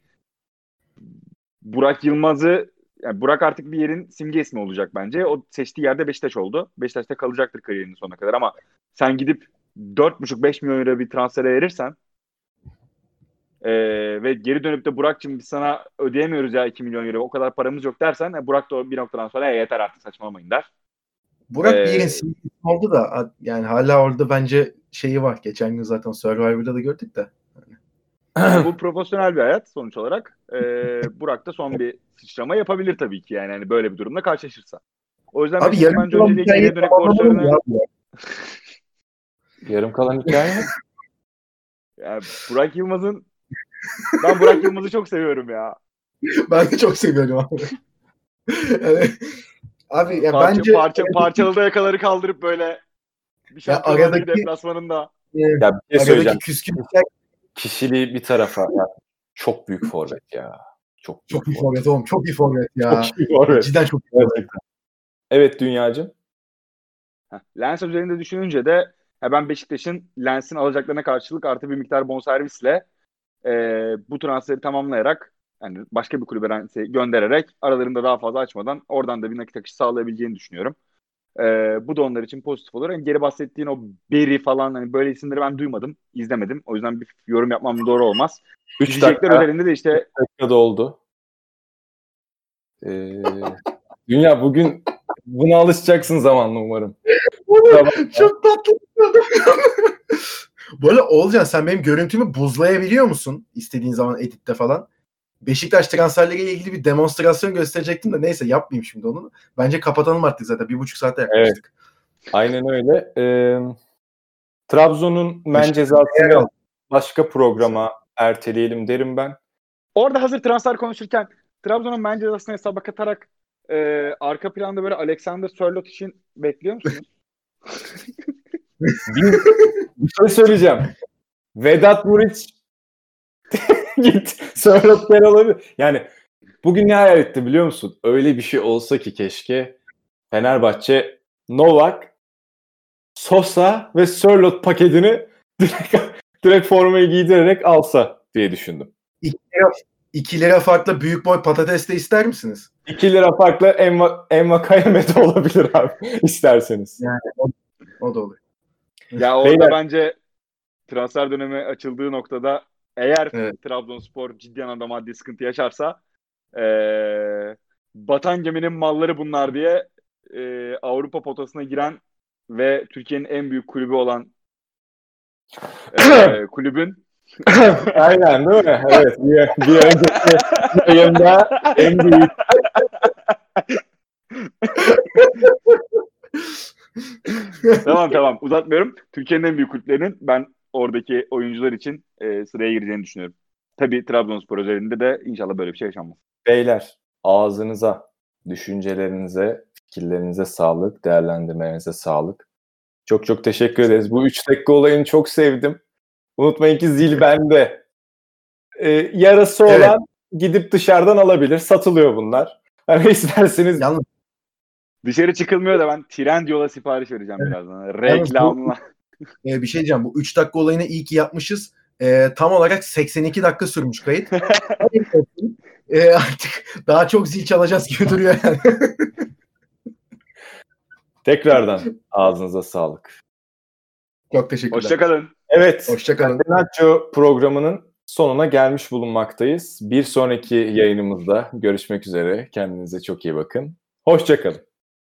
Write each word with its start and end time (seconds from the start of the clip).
Burak 1.63 2.05
Yılmaz'ı 2.05 2.71
yani 3.03 3.21
Burak 3.21 3.43
artık 3.43 3.73
bir 3.73 3.79
yerin 3.79 4.07
simge 4.09 4.41
ismi 4.41 4.61
olacak 4.61 4.91
bence. 4.95 5.27
O 5.27 5.43
seçtiği 5.51 5.85
yerde 5.85 6.07
Beşiktaş 6.07 6.37
oldu. 6.37 6.71
Beşiktaş'ta 6.79 7.15
kalacaktır 7.17 7.61
kariyerinin 7.61 7.95
sonuna 7.95 8.17
kadar 8.17 8.35
ama 8.35 8.53
sen 8.95 9.17
gidip 9.17 9.45
4,5-5 9.97 10.63
milyon 10.63 10.79
euro 10.81 10.99
bir 10.99 11.11
transfere 11.11 11.55
verirsen 11.55 11.95
e, 13.63 13.71
ve 14.23 14.35
geri 14.35 14.65
dönüp 14.65 14.85
de 14.85 14.97
Burak'cığım 14.97 15.39
biz 15.39 15.49
sana 15.49 15.85
ödeyemiyoruz 15.99 16.55
ya 16.55 16.67
2 16.67 16.83
milyon 16.83 17.07
euro 17.07 17.19
o 17.21 17.31
kadar 17.31 17.55
paramız 17.55 17.85
yok 17.85 18.01
dersen 18.01 18.33
e, 18.33 18.47
Burak 18.47 18.71
da 18.71 18.91
bir 18.91 18.97
noktadan 18.97 19.29
sonra 19.29 19.51
"E, 19.53 19.57
yeter 19.57 19.81
artık 19.81 20.03
saçmalamayın 20.03 20.51
der. 20.51 20.65
Burak 21.51 21.75
Ee, 21.75 21.85
bir 21.85 21.91
yerin 21.91 22.09
simgesi 22.09 22.51
oldu 22.65 22.91
da 22.93 23.35
yani 23.41 23.67
hala 23.67 24.03
orada 24.03 24.31
bence 24.31 24.75
şeyi 24.93 25.23
var. 25.23 25.39
Geçen 25.43 25.77
gün 25.77 25.83
zaten 25.83 26.13
Survivor'da 26.13 26.75
da 26.75 26.81
gördük 26.81 27.17
de. 27.17 27.31
Yani 28.37 28.65
bu 28.65 28.77
profesyonel 28.77 29.37
bir 29.37 29.41
hayat 29.41 29.69
sonuç 29.69 29.97
olarak. 29.97 30.39
E, 30.53 30.61
Burak 31.21 31.47
da 31.47 31.53
son 31.53 31.79
bir 31.79 31.99
sıçrama 32.17 32.57
yapabilir 32.57 32.99
tabii 32.99 33.23
ki 33.23 33.35
yani 33.35 33.53
hani 33.53 33.71
böyle 33.71 33.93
bir 33.93 33.99
durumla 33.99 34.23
karşılaşırsa. 34.23 34.79
O 35.33 35.45
yüzden 35.45 35.61
Abi 35.61 35.81
yarım 35.81 35.97
bence 36.03 36.19
hikayeyi 36.19 36.45
geriye 36.45 36.77
dönük 36.77 36.91
ya 36.91 36.99
Burak? 36.99 37.61
Yarım 39.69 39.93
kalan 39.93 40.21
hikaye 40.21 40.55
mi? 40.55 40.61
yani 41.99 42.23
Burak 42.51 42.77
Yılmaz'ın 42.77 43.27
ben 44.25 44.41
Burak 44.41 44.65
Yılmaz'ı 44.65 44.91
çok 44.91 45.09
seviyorum 45.09 45.51
ya. 45.51 45.75
Ben 46.51 46.71
de 46.71 46.79
çok 46.79 46.97
seviyorum 46.99 47.39
abi. 47.39 47.63
Yani, 48.83 49.11
abi 49.91 50.17
ya 50.25 50.33
Parça, 50.33 50.59
bence 50.59 50.73
parça, 50.73 51.03
parçalı 51.15 51.57
da 51.57 51.63
yakaları 51.63 51.99
kaldırıp 51.99 52.43
böyle 52.43 52.81
bir 53.51 53.61
Ligi 53.61 53.73
aradaki- 53.73 54.27
deplasmanında 54.27 55.11
e, 55.35 55.41
Ya 55.41 55.51
bir 55.51 55.59
şey 55.61 55.71
aradaki 55.91 56.05
söyleyeceğim. 56.07 56.39
küskünlükler 56.39 57.03
Kişiliği 57.57 58.15
bir 58.15 58.23
tarafa. 58.23 58.61
Ya, 58.63 58.87
çok 59.35 59.69
büyük 59.69 59.87
forvet 59.87 60.33
ya. 60.33 60.59
Çok 60.97 61.17
büyük 61.17 61.45
çok 61.45 61.49
iyi 61.49 61.61
forvet 61.61 61.87
oğlum. 61.87 62.05
Çok 62.05 62.27
iyi 62.29 62.33
forvet 62.35 62.69
ya. 62.77 63.03
Çok 63.03 63.19
iyi 63.19 63.29
forvet. 63.37 63.63
Cidden 63.63 63.85
çok 63.85 64.05
iyi 64.05 64.11
forvet. 64.11 64.31
Gerçekten. 64.35 64.61
Evet 65.31 65.61
Dünyacığım. 65.61 66.13
Lens 67.59 67.83
üzerinde 67.83 68.19
düşününce 68.19 68.65
de 68.65 68.93
ben 69.23 69.49
Beşiktaş'ın 69.49 70.05
Lens'in 70.19 70.57
alacaklarına 70.57 71.03
karşılık 71.03 71.47
artı 71.47 71.71
bir 71.71 71.77
miktar 71.77 72.09
bonservisle 72.09 72.87
e, 73.45 73.51
bu 74.09 74.19
transferi 74.19 74.61
tamamlayarak 74.61 75.33
yani 75.63 75.79
başka 75.93 76.21
bir 76.21 76.27
kulübe 76.27 76.49
Lens'i 76.49 76.93
göndererek 76.93 77.51
aralarında 77.61 78.05
daha 78.05 78.19
fazla 78.19 78.39
açmadan 78.39 78.83
oradan 78.89 79.23
da 79.23 79.31
bir 79.31 79.37
nakit 79.37 79.57
akışı 79.57 79.77
sağlayabileceğini 79.77 80.35
düşünüyorum. 80.35 80.77
E, 81.39 81.43
bu 81.87 81.97
da 81.97 82.03
onlar 82.03 82.23
için 82.23 82.43
pozitif 82.43 82.75
olur. 82.75 82.91
Yani 82.91 83.05
geri 83.05 83.21
bahsettiğin 83.21 83.69
o 83.69 83.79
Beri 84.11 84.43
falan 84.43 84.75
hani 84.75 84.93
böyle 84.93 85.11
isimleri 85.11 85.41
ben 85.41 85.59
duymadım, 85.59 85.97
izlemedim. 86.15 86.63
O 86.67 86.75
yüzden 86.75 87.01
bir 87.01 87.09
yorum 87.27 87.51
yapmam 87.51 87.87
doğru 87.87 88.05
olmaz. 88.05 88.43
3 88.81 88.89
Diyecekler 88.89 89.15
dakika, 89.15 89.43
özelinde 89.43 89.67
de 89.67 89.73
işte 89.73 90.07
dakika 90.21 90.51
doldu. 90.51 90.99
Ee, 92.87 93.23
Dünya 94.09 94.43
bugün 94.43 94.85
buna 95.27 95.57
alışacaksın 95.57 96.19
zamanla 96.19 96.59
umarım. 96.59 96.97
Çok 98.13 98.43
tatlı. 98.43 98.79
Böyle 100.83 101.03
Olcan 101.03 101.45
sen 101.45 101.67
benim 101.67 101.83
görüntümü 101.83 102.35
buzlayabiliyor 102.35 103.05
musun 103.05 103.47
istediğin 103.55 103.93
zaman 103.93 104.21
editte 104.21 104.55
falan? 104.55 104.89
Beşiktaş 105.47 105.89
transferleriyle 105.89 106.53
ilgili 106.53 106.73
bir 106.73 106.85
demonstrasyon 106.85 107.55
gösterecektim 107.55 108.13
de 108.13 108.21
neyse 108.21 108.47
yapmayayım 108.47 108.85
şimdi 108.85 109.07
onu. 109.07 109.31
Bence 109.59 109.81
kapatalım 109.81 110.25
artık 110.25 110.47
zaten. 110.47 110.69
Bir 110.69 110.79
buçuk 110.79 110.99
saate 110.99 111.23
yaklaştık. 111.23 111.73
Aynen 112.33 112.69
öyle. 112.69 113.13
Ee, 113.17 113.61
Trabzon'un 114.69 115.43
men 115.47 115.73
cezasını 115.73 116.49
başka 116.91 117.29
programa 117.29 117.93
erteleyelim 118.17 118.89
derim 118.89 119.17
ben. 119.17 119.37
Orada 119.95 120.23
hazır 120.23 120.43
transfer 120.43 120.77
konuşurken 120.77 121.29
Trabzon'un 121.63 122.01
men 122.01 122.21
cezasını 122.21 122.53
hesaba 122.53 122.81
katarak 122.81 123.29
e, 123.71 124.11
arka 124.21 124.53
planda 124.53 124.83
böyle 124.83 124.95
Alexander 124.95 125.49
Sörloth 125.49 125.89
için 125.89 126.23
bekliyor 126.37 126.75
musunuz? 126.75 127.01
Bir, 128.81 129.33
bir 129.97 130.11
şey 130.19 130.29
söyleyeceğim. 130.29 130.79
Vedat 131.57 132.05
Muriç 132.05 132.55
git 134.03 134.29
Sörlot'lar 134.55 135.21
olabilir. 135.23 135.75
Yani 135.79 136.03
bugün 136.65 136.89
ne 136.89 136.95
hayal 136.95 137.19
etti 137.19 137.47
biliyor 137.47 137.65
musun? 137.65 137.99
Öyle 138.05 138.37
bir 138.37 138.43
şey 138.43 138.61
olsa 138.61 138.99
ki 138.99 139.15
keşke 139.15 139.79
Fenerbahçe 140.31 141.19
Novak, 141.49 142.15
Sosa 143.15 143.93
ve 143.97 144.07
Sörlot 144.07 144.65
paketini 144.65 145.27
direkt, 145.61 145.95
direkt 146.45 146.67
formayı 146.67 147.11
giydirerek 147.11 147.67
alsa 147.67 148.23
diye 148.35 148.51
düşündüm. 148.51 148.93
İki 149.23 149.39
lira, 149.55 149.71
iki 150.13 150.41
lira 150.41 150.61
farklı 150.61 151.01
büyük 151.01 151.25
boy 151.25 151.43
patates 151.43 151.89
de 151.89 151.95
ister 151.95 152.27
misiniz? 152.27 152.71
2 152.87 153.13
lira 153.13 153.37
farklı 153.37 153.67
Enva, 153.69 154.27
Envakayeme 154.31 155.03
de 155.09 155.21
olabilir 155.21 155.71
abi 155.75 155.93
isterseniz. 156.23 157.01
O 158.01 158.15
da 158.15 158.21
olur. 158.21 158.37
Ya 159.11 159.39
orada 159.39 159.51
Beyler- 159.51 159.71
bence 159.71 160.15
transfer 160.89 161.31
dönemi 161.31 161.57
açıldığı 161.57 162.13
noktada 162.13 162.63
eğer 162.97 163.31
Evet. 163.33 163.63
Trabzonspor 163.63 164.39
ciddi 164.39 164.65
anlamda 164.65 164.87
maddi 164.87 165.15
sıkıntı 165.15 165.45
yaşarsa 165.45 166.01
eee 166.57 167.57
batan 167.95 168.43
geminin 168.43 168.73
malları 168.73 169.19
bunlar 169.19 169.55
diye 169.55 169.89
eee, 170.35 170.79
Avrupa 170.83 171.23
potasına 171.23 171.63
giren 171.63 172.01
ve 172.51 172.87
Türkiye'nin 172.91 173.25
en 173.25 173.51
büyük 173.51 173.67
kulübü 173.69 173.93
olan 173.93 174.33
e, 175.99 176.47
kulübün 176.53 177.07
Aynen 177.95 178.47
değil 178.47 178.65
mi? 178.65 178.83
Evet. 178.91 179.19
Bir, 179.19 179.67
bir 179.67 179.77
önceki 179.77 180.37
yayında 180.89 181.49
en 181.77 181.99
büyük 181.99 182.31
tamam 187.85 188.11
tamam 188.11 188.39
uzatmıyorum. 188.41 188.95
Türkiye'nin 189.13 189.45
en 189.47 189.57
büyük 189.57 189.71
kulüplerinin 189.71 190.19
ben 190.21 190.47
oradaki 190.77 191.27
oyuncular 191.31 191.73
için 191.73 192.05
e, 192.21 192.47
sıraya 192.47 192.73
gireceğini 192.73 193.03
düşünüyorum. 193.03 193.37
Tabii 193.77 194.05
Trabzonspor 194.05 194.59
özelinde 194.59 195.01
de 195.01 195.21
inşallah 195.25 195.59
böyle 195.59 195.73
bir 195.73 195.79
şey 195.79 195.87
yaşanmaz. 195.87 196.19
beyler 196.47 196.99
ağzınıza, 197.25 198.11
düşüncelerinize, 198.49 199.65
fikirlerinize 199.75 200.45
sağlık, 200.45 201.05
değerlendirmelerinize 201.05 201.93
sağlık. 201.93 202.49
Çok 203.07 203.27
çok 203.27 203.45
teşekkür 203.45 203.83
ederiz. 203.83 204.11
Bu 204.11 204.27
3 204.27 204.49
dakika 204.49 204.73
olayını 204.73 205.05
çok 205.05 205.29
sevdim. 205.29 205.79
Unutmayın 206.37 206.79
ki 206.79 206.89
zil 206.89 207.21
bende. 207.21 207.87
Ee, 208.79 208.91
yarası 209.15 209.65
olan 209.65 209.81
Evet. 209.81 209.99
gidip 210.33 210.73
dışarıdan 210.73 211.17
alabilir. 211.17 211.59
Satılıyor 211.59 212.17
bunlar. 212.17 212.61
Hani 212.87 213.09
isterseniz 213.11 213.81
Yalnız 213.81 214.05
Dışarı 215.05 215.35
çıkılmıyor 215.35 215.79
da 215.79 215.89
ben 215.89 216.05
Trendyol'a 216.09 216.69
sipariş 216.69 217.11
vereceğim 217.11 217.41
birazdan. 217.41 218.03
Reklamla. 218.03 218.77
E, 219.47 219.63
bir 219.63 219.67
şey 219.67 219.81
diyeceğim. 219.81 220.05
Bu 220.05 220.21
3 220.21 220.37
dakika 220.37 220.59
olayını 220.59 220.85
iyi 220.85 221.05
ki 221.05 221.15
yapmışız. 221.15 221.73
E, 222.01 222.29
tam 222.37 222.53
olarak 222.53 222.85
82 222.85 223.43
dakika 223.43 223.67
sürmüş 223.67 224.01
kayıt. 224.01 224.29
e, 225.89 226.11
artık 226.11 226.65
daha 226.87 227.09
çok 227.09 227.29
zil 227.29 227.45
çalacağız 227.45 227.89
gibi 227.89 228.09
duruyor 228.09 228.37
yani. 228.45 228.59
tekrardan 231.25 231.81
ağzınıza 232.11 232.63
sağlık. 232.63 233.21
çok 234.33 234.51
teşekkürler. 234.51 234.83
Hoşçakalın. 234.83 235.29
Evet. 235.49 235.89
Hoşçakalın. 235.89 236.41
Nacho 236.49 237.11
programının 237.15 237.81
sonuna 238.07 238.47
gelmiş 238.47 238.93
bulunmaktayız. 238.93 239.79
Bir 239.83 240.03
sonraki 240.03 240.55
yayınımızda 240.55 241.51
görüşmek 241.53 242.07
üzere. 242.07 242.49
Kendinize 242.53 243.01
çok 243.01 243.25
iyi 243.25 243.35
bakın. 243.35 243.77
Hoşçakalın. 244.05 244.66